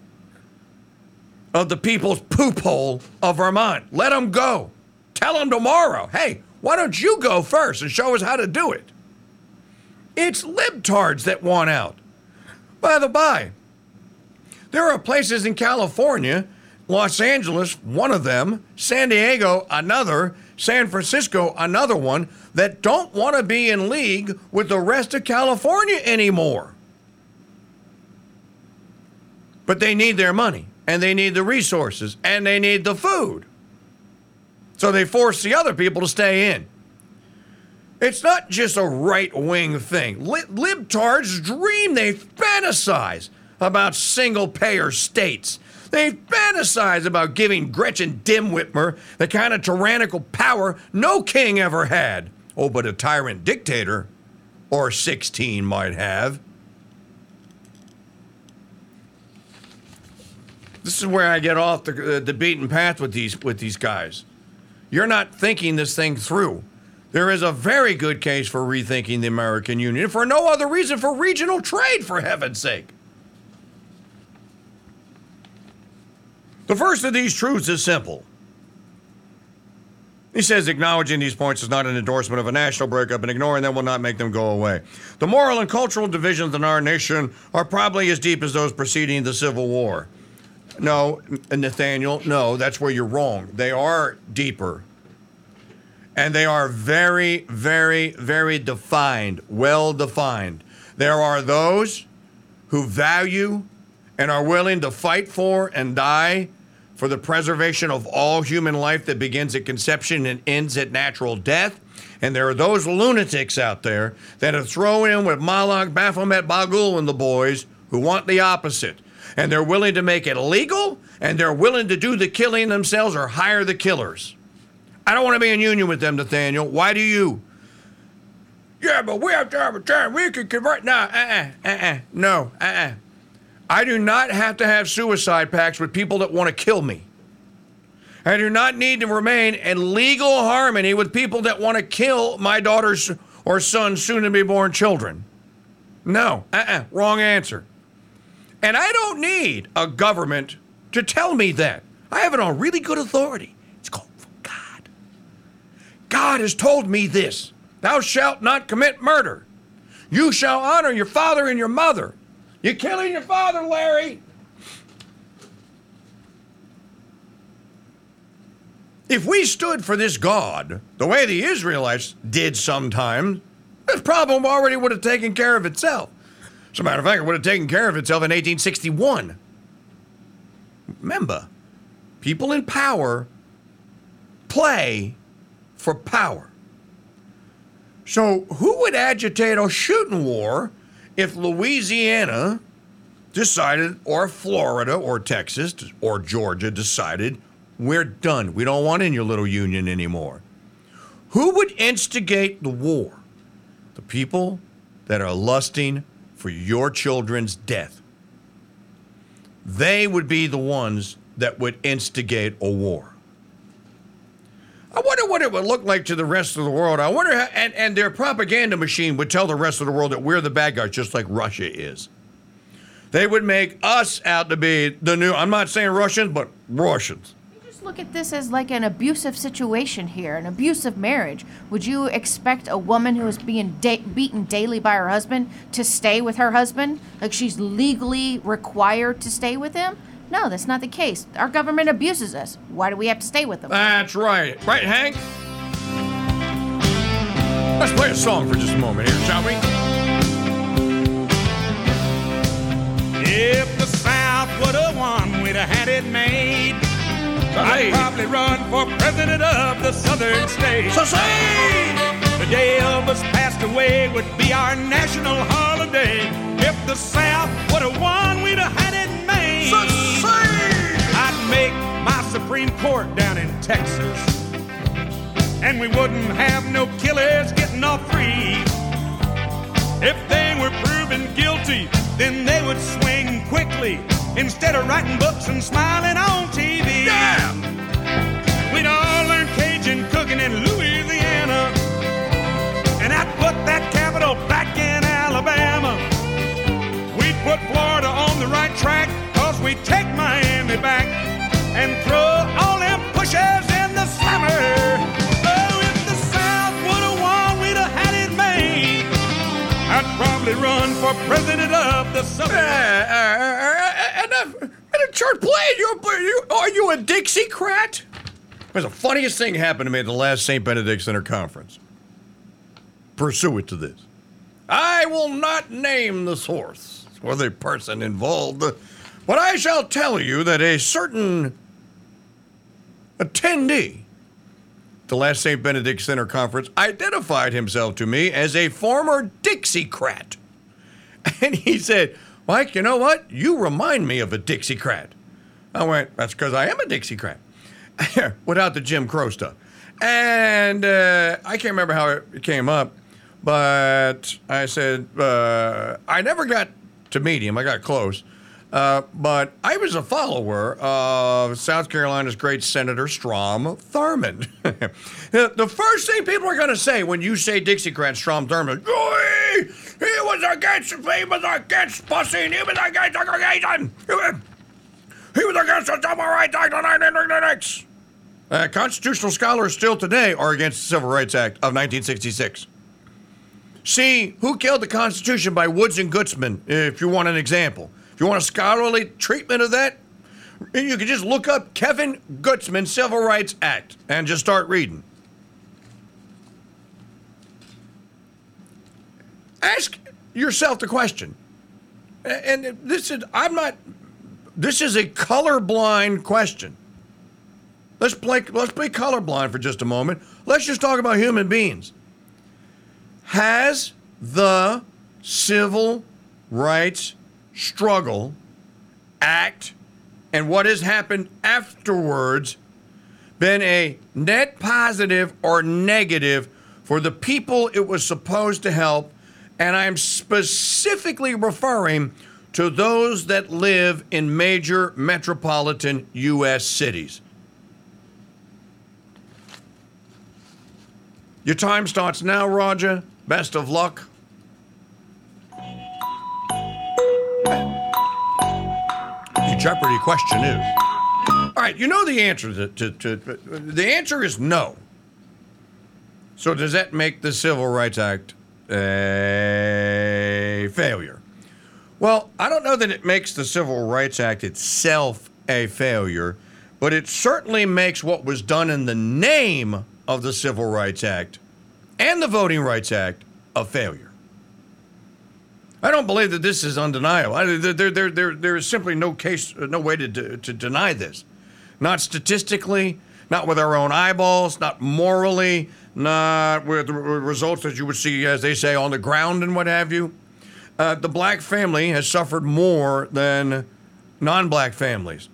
of 1.54 1.70
the 1.70 1.78
people's 1.78 2.20
poop 2.20 2.60
hole 2.60 3.02
of 3.22 3.38
Vermont. 3.38 3.86
Let 3.94 4.12
him 4.12 4.32
go. 4.32 4.72
Tell 5.14 5.40
him 5.40 5.50
tomorrow, 5.50 6.08
hey, 6.08 6.42
why 6.66 6.76
don't 6.76 7.00
you 7.00 7.20
go 7.20 7.44
first 7.44 7.84
and 7.84 7.92
show 7.92 8.16
us 8.16 8.24
how 8.24 8.36
to 8.36 8.48
do 8.48 8.72
it? 8.72 8.86
It's 10.16 10.44
libtards 10.44 11.26
that 11.26 11.44
want 11.44 11.70
out. 11.70 11.96
By 12.82 12.98
the 12.98 13.08
by, 13.08 13.52
there 14.72 14.90
are 14.90 14.98
places 14.98 15.46
in 15.46 15.54
California, 15.54 16.48
Los 16.88 17.22
Angeles, 17.22 17.74
one 17.84 18.12
of 18.12 18.24
them, 18.24 18.66
San 18.76 19.10
Diego, 19.10 19.68
another, 19.70 20.36
San 20.58 20.88
Francisco, 20.88 21.54
another 21.56 21.96
one, 21.96 22.30
that 22.56 22.82
don't 22.82 23.14
want 23.14 23.36
to 23.36 23.44
be 23.44 23.70
in 23.70 23.88
league 23.88 24.36
with 24.52 24.68
the 24.68 24.80
rest 24.80 25.14
of 25.14 25.24
California 25.24 26.02
anymore. 26.04 26.74
But 29.68 29.80
they 29.80 29.94
need 29.94 30.18
their 30.18 30.34
money, 30.34 30.66
and 30.88 31.04
they 31.04 31.14
need 31.14 31.36
the 31.36 31.44
resources, 31.44 32.18
and 32.24 32.44
they 32.44 32.58
need 32.58 32.86
the 32.86 32.96
food. 32.96 33.46
So 34.78 34.92
they 34.92 35.06
force 35.06 35.42
the 35.42 35.56
other 35.56 35.74
people 35.74 36.02
to 36.02 36.08
stay 36.08 36.54
in. 36.54 36.68
It's 38.02 38.24
not 38.24 38.50
just 38.50 38.78
a 38.78 38.84
right 38.86 39.34
wing 39.34 39.80
thing. 39.80 40.26
libtards 40.26 41.42
dream, 41.42 41.94
they 41.94 42.14
fantasize 42.14 43.30
about 43.60 43.96
single 43.96 44.48
payer 44.48 44.92
states. 44.92 45.60
They 45.92 46.12
fantasize 46.12 47.06
about 47.06 47.36
giving 47.36 47.72
Gretchen 47.72 48.22
Dimwitmer 48.24 48.98
the 49.18 49.28
kind 49.28 49.54
of 49.54 49.62
tyrannical 49.62 50.20
power 50.20 50.78
no 50.92 51.24
king 51.24 51.60
ever 51.60 51.86
had. 51.86 52.32
Oh, 52.58 52.70
but 52.70 52.86
a 52.86 52.92
tyrant 52.92 53.44
dictator, 53.44 54.08
or 54.70 54.92
16 54.92 55.64
might 55.64 55.94
have. 55.94 56.40
This 60.84 61.00
is 61.00 61.08
where 61.08 61.28
I 61.28 61.40
get 61.40 61.58
off 61.58 61.86
the, 61.86 62.18
uh, 62.18 62.20
the 62.20 62.34
beaten 62.34 62.68
path 62.68 63.00
with 63.00 63.14
these 63.14 63.42
with 63.42 63.60
these 63.60 63.78
guys. 63.78 64.24
You're 64.90 65.08
not 65.08 65.34
thinking 65.36 65.76
this 65.76 65.96
thing 65.96 66.16
through. 66.16 66.64
There 67.12 67.30
is 67.30 67.42
a 67.42 67.52
very 67.52 67.96
good 67.96 68.20
case 68.20 68.48
for 68.48 68.62
rethinking 68.62 69.22
the 69.22 69.28
American 69.28 69.80
Union 69.80 70.10
for 70.10 70.26
no 70.26 70.50
other 70.50 70.68
reason 70.68 70.98
for 70.98 71.14
regional 71.14 71.62
trade, 71.62 72.06
for 72.06 72.22
heaven's 72.22 72.60
sake. 72.60 72.90
The 76.68 76.76
first 76.76 77.04
of 77.04 77.14
these 77.14 77.34
truths 77.34 77.70
is 77.70 77.84
simple. 77.84 78.24
He 80.34 80.42
says 80.42 80.68
acknowledging 80.68 81.22
these 81.22 81.36
points 81.36 81.64
is 81.64 81.70
not 81.70 81.86
an 81.86 81.96
endorsement 81.96 82.42
of 82.42 82.48
a 82.48 82.52
national 82.52 82.90
breakup, 82.90 83.22
and 83.22 83.32
ignoring 83.32 83.64
them 83.64 83.74
will 83.74 83.84
not 83.84 84.02
make 84.02 84.18
them 84.18 84.32
go 84.32 84.50
away. 84.50 84.82
The 85.20 85.28
moral 85.28 85.60
and 85.60 85.70
cultural 85.70 86.10
divisions 86.10 86.54
in 86.54 86.66
our 86.66 86.82
nation 86.82 87.34
are 87.54 87.64
probably 87.64 88.10
as 88.10 88.20
deep 88.20 88.44
as 88.44 88.52
those 88.52 88.74
preceding 88.74 89.24
the 89.24 89.34
Civil 89.34 89.70
War. 89.70 90.10
No, 90.80 91.22
Nathaniel, 91.52 92.22
no, 92.26 92.58
that's 92.58 92.80
where 92.80 92.92
you're 92.92 93.06
wrong. 93.06 93.50
They 93.54 93.72
are 93.72 94.18
deeper. 94.32 94.84
And 96.16 96.34
they 96.34 96.46
are 96.46 96.68
very, 96.70 97.40
very, 97.50 98.12
very 98.12 98.60
defined, 98.60 99.42
well 99.50 99.94
defined. 99.94 100.64
There 100.98 101.22
are 101.22 101.42
those 101.42 102.06
who 102.68 102.86
value 102.86 103.64
and 104.18 104.32
are 104.32 104.44
willing 104.44 104.82
to 104.82 104.92
fight 104.92 105.28
for 105.28 105.72
and 105.74 105.96
die 105.96 106.50
for 106.96 107.10
the 107.10 107.18
preservation 107.18 107.92
of 107.92 108.08
all 108.08 108.42
human 108.42 108.76
life 108.76 109.06
that 109.06 109.20
begins 109.20 109.56
at 109.56 109.66
conception 109.66 110.26
and 110.26 110.42
ends 110.48 110.78
at 110.78 110.92
natural 110.92 111.36
death. 111.36 111.82
And 112.22 112.34
there 112.34 112.48
are 112.48 112.54
those 112.54 112.88
lunatics 112.88 113.58
out 113.58 113.84
there 113.84 114.16
that 114.40 114.56
are 114.56 114.64
thrown 114.64 115.10
in 115.10 115.26
with 115.26 115.40
Moloch, 115.40 115.94
Baphomet, 115.94 116.48
Bagul, 116.48 116.98
and 116.98 117.08
the 117.08 117.14
boys 117.14 117.66
who 117.90 118.00
want 118.00 118.28
the 118.28 118.40
opposite 118.40 119.00
and 119.38 119.52
they're 119.52 119.64
willing 119.64 119.96
to 119.96 120.02
make 120.02 120.28
it 120.28 120.38
legal 120.38 120.98
and 121.20 121.40
they're 121.40 121.54
willing 121.54 121.88
to 121.88 121.98
do 121.98 122.16
the 122.16 122.28
killing 122.28 122.70
themselves 122.70 123.16
or 123.16 123.28
hire 123.28 123.64
the 123.64 123.76
killers. 123.76 124.36
I 125.06 125.14
don't 125.14 125.24
want 125.24 125.36
to 125.36 125.40
be 125.40 125.50
in 125.50 125.60
union 125.60 125.88
with 125.88 126.00
them, 126.00 126.16
Nathaniel. 126.16 126.68
Why 126.68 126.94
do 126.94 127.02
you? 127.02 127.42
Yeah, 128.82 129.02
but 129.02 129.22
we 129.22 129.32
have 129.32 129.50
to 129.52 129.60
have 129.60 129.76
a 129.76 129.80
time. 129.80 130.14
We 130.14 130.30
can 130.32 130.48
convert. 130.48 130.84
No, 130.84 130.94
uh 130.94 131.50
uh-uh, 131.64 131.70
uh, 131.70 132.00
no, 132.14 132.52
uh 132.60 132.66
uh. 132.66 132.92
I 133.70 133.84
do 133.84 133.98
not 133.98 134.32
have 134.32 134.58
to 134.58 134.68
have 134.68 134.90
suicide 134.90 135.52
pacts 135.52 135.80
with 135.80 135.92
people 135.92 136.20
that 136.20 136.32
want 136.32 136.48
to 136.48 136.54
kill 136.54 136.82
me. 136.82 137.04
I 138.24 138.38
do 138.38 138.50
not 138.50 138.76
need 138.76 139.02
to 139.02 139.08
remain 139.08 139.54
in 139.56 139.94
legal 139.94 140.42
harmony 140.42 140.94
with 140.94 141.14
people 141.14 141.42
that 141.44 141.60
want 141.60 141.78
to 141.78 141.84
kill 141.84 142.38
my 142.38 142.60
daughter's 142.60 143.12
or 143.44 143.60
son's 143.60 144.04
soon 144.04 144.24
to 144.24 144.32
be 144.32 144.44
born 144.44 144.72
children. 144.72 145.24
No, 146.04 146.44
uh-uh, 146.52 146.86
wrong 146.92 147.20
answer. 147.20 147.66
And 148.66 148.76
I 148.76 148.92
don't 148.94 149.22
need 149.22 149.68
a 149.76 149.86
government 149.86 150.58
to 150.92 151.04
tell 151.04 151.36
me 151.36 151.52
that. 151.52 151.84
I 152.12 152.22
have 152.22 152.34
it 152.34 152.40
on 152.40 152.58
really 152.58 152.80
good 152.80 152.98
authority. 152.98 153.54
It's 153.78 153.90
called 153.90 154.10
God. 154.42 154.90
God 156.10 156.42
has 156.42 156.56
told 156.56 156.88
me 156.88 157.06
this 157.06 157.54
Thou 157.82 158.00
shalt 158.00 158.42
not 158.42 158.68
commit 158.68 159.04
murder. 159.04 159.46
You 160.10 160.32
shall 160.32 160.62
honor 160.62 160.90
your 160.90 161.06
father 161.06 161.46
and 161.46 161.60
your 161.60 161.68
mother. 161.68 162.16
You're 162.64 162.74
killing 162.74 163.12
your 163.12 163.22
father, 163.22 163.62
Larry. 163.62 164.20
If 169.08 169.28
we 169.28 169.46
stood 169.46 169.86
for 169.86 169.96
this 169.96 170.18
God 170.18 170.82
the 170.98 171.06
way 171.06 171.28
the 171.28 171.44
Israelites 171.44 172.16
did 172.28 172.58
sometimes, 172.58 173.42
this 173.86 174.02
problem 174.02 174.44
already 174.44 174.76
would 174.76 174.92
have 174.92 175.02
taken 175.02 175.36
care 175.36 175.56
of 175.56 175.68
itself. 175.68 176.10
As 176.76 176.82
a 176.82 176.84
matter 176.84 177.00
of 177.00 177.06
fact, 177.06 177.22
it 177.22 177.26
would 177.26 177.36
have 177.36 177.42
taken 177.42 177.70
care 177.70 177.88
of 177.88 177.96
itself 177.96 178.18
in 178.18 178.32
1861. 178.32 179.40
Remember, 181.00 181.48
people 182.20 182.52
in 182.52 182.66
power 182.66 183.28
play 184.50 185.16
for 185.78 185.96
power. 185.96 186.50
So, 188.04 188.42
who 188.56 188.78
would 188.82 188.94
agitate 188.94 189.58
a 189.58 189.70
shooting 189.70 190.26
war 190.26 190.74
if 191.16 191.38
Louisiana 191.38 192.60
decided, 193.32 193.98
or 194.04 194.28
Florida, 194.28 194.96
or 194.96 195.18
Texas, 195.18 195.76
or 196.02 196.20
Georgia 196.20 196.72
decided 196.72 197.42
we're 197.80 198.04
done. 198.04 198.54
We 198.54 198.66
don't 198.66 198.84
want 198.84 199.02
in 199.02 199.14
your 199.14 199.24
little 199.24 199.48
union 199.48 199.88
anymore. 199.88 200.42
Who 201.30 201.56
would 201.56 201.72
instigate 201.80 202.64
the 202.64 202.70
war? 202.70 203.20
The 203.94 204.02
people 204.02 204.60
that 205.06 205.22
are 205.22 205.34
lusting 205.34 206.04
for 206.36 206.50
your 206.50 206.90
children's 206.90 207.56
death. 207.56 208.02
They 209.66 210.06
would 210.06 210.28
be 210.28 210.48
the 210.48 210.58
ones 210.58 211.18
that 211.38 211.60
would 211.60 211.80
instigate 211.84 212.56
a 212.62 212.70
war. 212.70 213.14
I 214.94 215.02
wonder 215.02 215.26
what 215.26 215.42
it 215.42 215.52
would 215.52 215.66
look 215.66 215.84
like 215.84 216.06
to 216.06 216.16
the 216.16 216.24
rest 216.24 216.56
of 216.56 216.64
the 216.64 216.70
world. 216.72 217.00
I 217.00 217.10
wonder 217.10 217.36
how, 217.36 217.48
and, 217.54 217.74
and 217.74 217.98
their 217.98 218.10
propaganda 218.10 218.78
machine 218.78 219.18
would 219.18 219.30
tell 219.30 219.48
the 219.48 219.56
rest 219.56 219.82
of 219.82 219.88
the 219.88 219.92
world 219.92 220.14
that 220.14 220.22
we're 220.22 220.40
the 220.40 220.50
bad 220.50 220.76
guys, 220.76 220.92
just 220.92 221.14
like 221.14 221.26
Russia 221.28 221.70
is. 221.70 222.08
They 223.12 223.28
would 223.28 223.44
make 223.44 223.78
us 223.84 224.22
out 224.26 224.50
to 224.50 224.58
be 224.58 224.90
the 225.02 225.18
new, 225.18 225.34
I'm 225.34 225.50
not 225.50 225.70
saying 225.70 225.90
Russians, 225.90 226.32
but 226.32 226.50
Russians 226.70 227.36
look 227.86 228.00
at 228.00 228.14
this 228.14 228.34
as 228.34 228.52
like 228.52 228.72
an 228.72 228.84
abusive 228.84 229.38
situation 229.38 230.08
here, 230.08 230.36
an 230.36 230.46
abusive 230.46 230.98
marriage. 230.98 231.46
Would 231.70 231.86
you 231.86 232.06
expect 232.06 232.68
a 232.68 232.78
woman 232.78 233.16
who 233.16 233.28
is 233.28 233.38
being 233.38 233.78
da- 233.80 234.02
beaten 234.02 234.44
daily 234.46 234.80
by 234.80 234.96
her 234.96 235.10
husband 235.10 235.50
to 235.72 235.84
stay 235.84 236.20
with 236.20 236.38
her 236.38 236.52
husband? 236.52 237.00
Like 237.22 237.32
she's 237.32 237.60
legally 237.60 238.40
required 238.40 239.22
to 239.22 239.32
stay 239.32 239.56
with 239.56 239.76
him? 239.76 239.98
No, 240.32 240.50
that's 240.50 240.68
not 240.68 240.82
the 240.82 240.88
case. 240.88 241.28
Our 241.36 241.48
government 241.48 241.88
abuses 241.88 242.34
us. 242.34 242.58
Why 242.70 242.90
do 242.90 242.96
we 242.96 243.08
have 243.08 243.20
to 243.20 243.26
stay 243.26 243.46
with 243.46 243.62
them? 243.62 243.70
That's 243.70 244.16
right. 244.16 244.64
Right, 244.66 244.84
Hank? 244.84 245.16
Let's 247.80 247.94
play 247.94 248.10
a 248.10 248.16
song 248.16 248.50
for 248.50 248.56
just 248.56 248.74
a 248.74 248.78
moment 248.78 249.08
here, 249.08 249.20
shall 249.26 249.44
we? 249.44 249.54
If 253.28 253.78
the 253.78 253.86
South 253.86 254.50
would 254.66 254.76
have 254.76 254.98
won, 254.98 255.44
we'd 255.44 255.56
have 255.56 255.70
had 255.70 255.88
it 255.88 256.06
made. 256.06 256.85
I'd 257.58 257.94
probably 257.94 258.26
run 258.26 258.60
for 258.70 258.86
president 258.98 259.42
of 259.42 259.82
the 259.82 259.94
southern 259.94 260.48
states. 260.48 260.96
So 260.96 261.06
say! 261.06 261.96
The 262.40 262.46
day 262.48 262.80
Elvis 262.82 263.22
passed 263.32 263.62
away 263.64 264.10
would 264.14 264.26
be 264.38 264.52
our 264.52 264.76
national 264.76 265.36
holiday. 265.36 266.28
If 266.58 266.76
the 266.86 266.96
South 266.96 267.50
would 267.72 267.82
have 267.82 268.00
won, 268.02 268.42
we'd 268.44 268.60
have 268.60 268.74
had 268.74 268.94
it 268.94 269.26
made. 269.26 269.70
So 269.70 269.80
say! 269.88 270.96
I'd 271.16 271.48
make 271.50 271.74
my 272.04 272.22
Supreme 272.30 272.72
Court 272.80 273.16
down 273.16 273.38
in 273.38 273.50
Texas. 273.62 274.20
And 275.64 275.80
we 275.80 275.88
wouldn't 275.88 276.32
have 276.36 276.70
no 276.72 276.88
killers 276.98 277.54
getting 277.54 277.84
off 277.84 278.02
free. 278.12 278.62
If 280.06 280.18
they 280.28 280.58
were 280.60 280.72
proven 280.84 281.34
guilty, 281.36 281.88
then 282.18 282.46
they 282.46 282.62
would 282.68 282.80
swing 282.80 283.48
quickly 283.48 284.00
instead 284.38 284.76
of 284.76 284.88
writing 284.88 285.18
books 285.18 285.48
and 285.48 285.64
smiling 285.64 286.18
on 286.18 286.48
TV. 286.50 286.75
Cajun 290.36 290.52
in 290.52 290.64
Louisiana, 290.66 291.72
and 293.02 293.14
I'd 293.14 293.32
put 293.38 293.56
that 293.66 293.92
capital 293.92 294.36
back 294.48 294.78
in 294.78 295.04
Alabama. 295.04 295.96
We'd 297.18 297.36
put 297.44 297.60
Florida 297.72 298.08
on 298.08 298.40
the 298.40 298.48
right 298.48 298.76
track, 298.78 299.10
cause 299.34 299.60
we'd 299.62 299.84
take 299.84 300.08
Miami 300.16 300.78
back 300.78 301.06
and 301.76 301.96
throw 302.04 302.48
all 302.60 302.80
them 302.80 303.00
pushers 303.14 303.66
in 303.82 303.96
the 303.96 304.06
slammer. 304.06 304.48
Oh, 305.46 305.80
if 305.82 305.98
the 306.06 306.18
South 306.32 306.76
would 306.84 307.04
have 307.08 307.20
won, 307.20 307.60
we'd 307.62 307.78
have 307.78 307.92
had 307.92 308.14
it 308.14 308.32
made. 308.36 309.06
I'd 309.90 310.08
probably 310.18 310.56
run 310.56 310.94
for 310.96 311.14
president 311.28 311.74
of 311.74 312.12
the 312.14 312.24
Southern. 312.24 312.58
Uh, 312.58 312.62
eh, 312.62 313.06
eh, 313.10 313.94
eh, 313.96 314.24
enough, 314.26 314.56
enough 314.62 315.12
church 315.12 315.40
playing. 315.40 315.76
You, 315.78 316.00
you, 316.04 316.42
are 316.50 316.70
you 316.70 316.92
a 316.92 316.98
Dixiecrat? 316.98 318.04
There's 318.76 318.84
the 318.84 318.90
funniest 318.90 319.38
thing 319.38 319.56
happened 319.56 319.88
to 319.88 319.90
me 319.90 320.00
at 320.00 320.06
the 320.06 320.12
last 320.12 320.46
St. 320.46 320.62
Benedict 320.62 321.02
Center 321.02 321.22
conference. 321.22 321.80
Pursuant 323.16 323.70
to 323.70 323.78
this, 323.78 323.98
I 324.68 325.06
will 325.06 325.30
not 325.30 325.72
name 325.72 326.26
the 326.26 326.36
source 326.36 327.06
or 327.24 327.38
the 327.38 327.50
person 327.52 328.02
involved, 328.02 328.62
but 329.26 329.40
I 329.40 329.56
shall 329.56 329.86
tell 329.86 330.20
you 330.20 330.44
that 330.44 330.60
a 330.62 330.78
certain 330.78 331.58
attendee 333.18 334.00
the 335.08 335.16
last 335.16 335.42
St. 335.42 335.64
Benedict 335.64 336.02
Center 336.02 336.26
conference 336.26 336.68
identified 336.78 337.54
himself 337.54 337.96
to 337.96 338.06
me 338.06 338.30
as 338.30 338.58
a 338.58 338.68
former 338.68 339.32
Dixiecrat. 339.42 340.36
And 341.42 341.56
he 341.56 341.80
said, 341.80 342.18
Mike, 342.46 342.76
you 342.76 342.82
know 342.82 342.98
what? 342.98 343.32
You 343.32 343.58
remind 343.58 344.06
me 344.06 344.20
of 344.20 344.34
a 344.34 344.38
Dixiecrat. 344.38 345.12
I 345.74 345.86
went, 345.86 346.18
that's 346.18 346.34
because 346.34 346.54
I 346.54 346.68
am 346.68 346.78
a 346.82 346.84
Dixiecrat. 346.84 347.38
Without 348.46 348.74
the 348.74 348.82
Jim 348.82 349.08
Crow 349.08 349.30
stuff. 349.30 349.56
And 350.02 350.84
uh, 350.84 351.38
I 351.46 351.58
can't 351.58 351.72
remember 351.72 351.94
how 351.94 352.10
it 352.10 352.44
came 352.44 352.68
up, 352.68 352.94
but 353.44 354.38
I 354.50 354.66
said, 354.66 355.08
uh, 355.18 355.98
I 356.08 356.22
never 356.22 356.46
got 356.46 356.70
to 357.12 357.20
meet 357.20 357.42
him. 357.42 357.58
I 357.58 357.64
got 357.64 357.82
close. 357.82 358.24
Uh, 358.74 359.04
but 359.14 359.54
I 359.64 359.78
was 359.78 359.96
a 359.96 360.04
follower 360.04 360.76
of 360.82 361.58
South 361.58 361.88
Carolina's 361.88 362.36
great 362.36 362.62
Senator 362.62 363.08
Strom 363.08 363.78
Thurmond. 363.78 364.50
the 365.32 365.68
first 365.68 366.12
thing 366.12 366.26
people 366.26 366.50
are 366.50 366.58
going 366.58 366.68
to 366.68 366.76
say 366.76 367.04
when 367.04 367.22
you 367.22 367.38
say 367.38 367.62
Dixiecrat 367.62 368.18
Strom 368.18 368.50
Thurmond, 368.50 368.86
he 368.86 370.22
was 370.24 370.44
against, 370.52 370.94
he 370.94 371.24
was 371.24 371.42
against 371.46 372.06
busing, 372.08 372.52
he 372.52 372.64
was 372.64 372.78
against 372.86 373.18
segregation, 373.18 373.94
he 375.36 375.46
was, 375.46 375.56
against 375.56 375.88
the 375.88 376.02
Civil 376.02 376.26
Rights 376.26 376.56
Act 376.56 376.74
of 376.74 376.84
1966. 376.84 377.86
Uh, 378.50 378.68
constitutional 378.72 379.32
scholars 379.32 379.74
still 379.74 379.98
today 379.98 380.34
are 380.34 380.52
against 380.52 380.80
the 380.80 380.88
Civil 380.88 381.10
Rights 381.10 381.36
Act 381.36 381.58
of 381.58 381.76
1966. 381.76 382.68
See, 383.84 384.36
Who 384.40 384.58
Killed 384.58 384.82
the 384.82 384.88
Constitution 384.88 385.54
by 385.54 385.68
Woods 385.68 386.00
and 386.00 386.12
Gutzman, 386.12 386.60
if 386.68 387.02
you 387.02 387.10
want 387.10 387.28
an 387.28 387.36
example. 387.36 387.92
If 388.14 388.20
you 388.20 388.28
want 388.28 388.42
a 388.42 388.46
scholarly 388.46 389.06
treatment 389.18 389.62
of 389.62 389.72
that, 389.72 389.98
you 390.74 390.98
can 390.98 391.06
just 391.06 391.26
look 391.26 391.48
up 391.48 391.74
Kevin 391.74 392.22
Gutzman 392.42 392.88
Civil 392.88 393.20
Rights 393.20 393.56
Act 393.62 393.98
and 394.08 394.26
just 394.26 394.40
start 394.40 394.70
reading. 394.70 395.04
Ask 399.62 400.00
yourself 400.34 400.80
the 400.80 400.88
question. 400.88 401.36
And 402.24 402.78
this 402.84 403.12
is 403.12 403.24
I'm 403.34 403.54
not 403.54 403.76
this 404.58 404.82
is 404.82 404.96
a 404.96 405.04
colorblind 405.04 406.24
question. 406.24 406.78
Let's 408.00 408.14
play 408.14 408.42
let's 408.52 408.72
play 408.72 408.90
colorblind 408.90 409.52
for 409.52 409.60
just 409.60 409.82
a 409.82 409.86
moment. 409.86 410.22
Let's 410.46 410.66
just 410.66 410.82
talk 410.82 411.00
about 411.00 411.18
human 411.18 411.48
beings. 411.48 411.92
Has 413.26 413.94
the 414.22 414.82
civil 415.22 416.04
rights 416.52 417.16
struggle, 417.54 418.34
act, 419.22 419.74
and 420.34 420.50
what 420.50 420.66
has 420.66 420.82
happened 420.82 421.30
afterwards 421.44 422.58
been 423.40 423.62
a 423.62 423.98
net 424.14 424.60
positive 424.60 425.34
or 425.42 425.64
negative 425.64 426.48
for 426.84 427.00
the 427.00 427.12
people 427.12 427.70
it 427.74 427.88
was 427.88 428.06
supposed 428.06 428.64
to 428.64 428.72
help? 428.72 429.12
And 429.58 429.76
I'm 429.76 429.96
specifically 429.96 431.34
referring 431.34 432.12
to 432.56 432.70
those 432.70 433.26
that 433.26 433.50
live 433.50 434.06
in 434.12 434.38
major 434.38 434.94
metropolitan 434.96 436.08
U.S. 436.14 436.66
cities. 436.66 437.20
Your 441.44 441.56
time 441.56 441.86
starts 441.86 442.24
now, 442.24 442.48
Roger. 442.48 443.04
Best 443.28 443.56
of 443.56 443.70
luck. 443.70 444.08
The 449.36 449.58
Jeopardy 449.60 450.00
question 450.00 450.46
is. 450.46 450.66
All 451.28 451.52
right, 451.58 451.76
you 451.76 451.88
know 451.88 452.06
the 452.06 452.22
answer 452.22 452.54
to, 452.54 452.70
to, 452.70 453.18
to, 453.18 453.36
the 453.36 453.94
answer 453.94 454.24
is 454.24 454.40
no. 454.40 454.78
So 456.38 456.56
does 456.56 456.72
that 456.72 456.94
make 456.94 457.22
the 457.22 457.34
Civil 457.34 457.68
Rights 457.68 457.98
Act 457.98 458.34
a 458.70 460.70
failure? 460.74 461.20
Well, 462.00 462.30
I 462.38 462.50
don't 462.50 462.64
know 462.64 462.76
that 462.76 462.92
it 462.92 463.06
makes 463.06 463.34
the 463.34 463.46
Civil 463.46 463.88
Rights 463.88 464.20
Act 464.20 464.44
itself 464.44 465.30
a 465.48 465.68
failure, 465.68 466.36
but 466.80 466.94
it 466.94 467.08
certainly 467.08 467.66
makes 467.66 468.04
what 468.04 468.26
was 468.26 468.42
done 468.42 468.70
in 468.70 468.86
the 468.86 468.96
name 468.96 469.86
of 470.08 470.22
the 470.22 470.34
Civil 470.34 470.66
Rights 470.66 471.04
Act 471.04 471.40
and 471.98 472.22
the 472.22 472.28
Voting 472.28 472.60
Rights 472.60 472.92
Act 472.92 473.24
a 473.56 473.64
failure. 473.64 474.12
I 475.82 475.92
don't 475.92 476.08
believe 476.08 476.32
that 476.32 476.42
this 476.42 476.64
is 476.64 476.78
undeniable. 476.78 477.36
I, 477.36 477.46
there, 477.58 477.92
there, 477.92 478.10
there, 478.10 478.36
there 478.36 478.56
is 478.56 478.68
simply 478.68 478.96
no 478.96 479.14
case, 479.14 479.56
no 479.56 479.80
way 479.80 479.96
to, 479.96 480.38
to 480.38 480.54
deny 480.54 480.94
this. 480.94 481.24
Not 481.80 482.02
statistically, 482.02 483.00
not 483.30 483.48
with 483.48 483.60
our 483.60 483.76
own 483.76 483.92
eyeballs, 483.92 484.60
not 484.60 484.82
morally, 484.82 485.70
not 485.94 486.66
with 486.66 486.90
results 486.90 487.64
that 487.64 487.78
you 487.78 487.86
would 487.86 487.96
see, 487.96 488.26
as 488.26 488.42
they 488.42 488.56
say, 488.56 488.76
on 488.76 488.92
the 488.92 488.98
ground 488.98 489.44
and 489.44 489.56
what 489.56 489.68
have 489.68 489.94
you. 489.94 490.14
Uh, 490.78 490.96
the 490.96 491.10
black 491.10 491.42
family 491.42 491.90
has 491.90 492.08
suffered 492.08 492.44
more 492.44 493.08
than 493.12 493.66
non 494.20 494.50
black 494.50 494.74
families. 494.74 495.30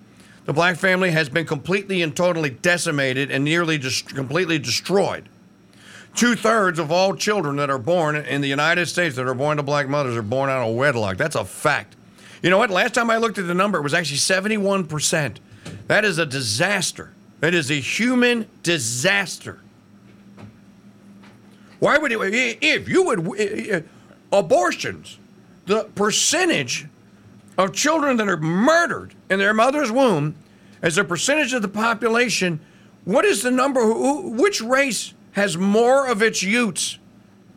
The 0.45 0.53
black 0.53 0.77
family 0.77 1.11
has 1.11 1.29
been 1.29 1.45
completely 1.45 2.01
and 2.01 2.15
totally 2.15 2.49
decimated 2.49 3.31
and 3.31 3.43
nearly 3.43 3.77
just 3.77 4.07
completely 4.13 4.59
destroyed. 4.59 5.29
Two 6.15 6.35
thirds 6.35 6.77
of 6.77 6.91
all 6.91 7.15
children 7.15 7.55
that 7.55 7.69
are 7.69 7.77
born 7.77 8.15
in 8.15 8.41
the 8.41 8.47
United 8.47 8.87
States 8.87 9.15
that 9.15 9.27
are 9.27 9.33
born 9.33 9.57
to 9.57 9.63
black 9.63 9.87
mothers 9.87 10.17
are 10.17 10.21
born 10.21 10.49
out 10.49 10.67
of 10.67 10.75
wedlock. 10.75 11.17
That's 11.17 11.35
a 11.35 11.45
fact. 11.45 11.95
You 12.43 12.49
know 12.49 12.57
what? 12.57 12.69
Last 12.69 12.93
time 12.93 13.09
I 13.09 13.17
looked 13.17 13.37
at 13.37 13.47
the 13.47 13.53
number, 13.53 13.77
it 13.77 13.83
was 13.83 13.93
actually 13.93 14.17
71%. 14.17 15.37
That 15.87 16.03
is 16.03 16.17
a 16.17 16.25
disaster. 16.25 17.13
That 17.39 17.53
is 17.53 17.71
a 17.71 17.79
human 17.79 18.47
disaster. 18.61 19.59
Why 21.79 21.97
would 21.97 22.11
it, 22.11 22.59
if 22.61 22.89
you 22.89 23.03
would, 23.03 23.87
abortions, 24.31 25.17
the 25.65 25.85
percentage 25.95 26.87
of 27.57 27.73
children 27.73 28.17
that 28.17 28.27
are 28.27 28.37
murdered 28.37 29.13
in 29.29 29.39
their 29.39 29.53
mother's 29.53 29.91
womb 29.91 30.35
as 30.81 30.97
a 30.97 31.03
percentage 31.03 31.53
of 31.53 31.61
the 31.61 31.67
population, 31.67 32.59
what 33.05 33.25
is 33.25 33.41
the 33.43 33.51
number? 33.51 33.81
Who, 33.81 34.29
which 34.31 34.61
race 34.61 35.13
has 35.33 35.57
more 35.57 36.07
of 36.07 36.21
its 36.21 36.43
youths 36.43 36.97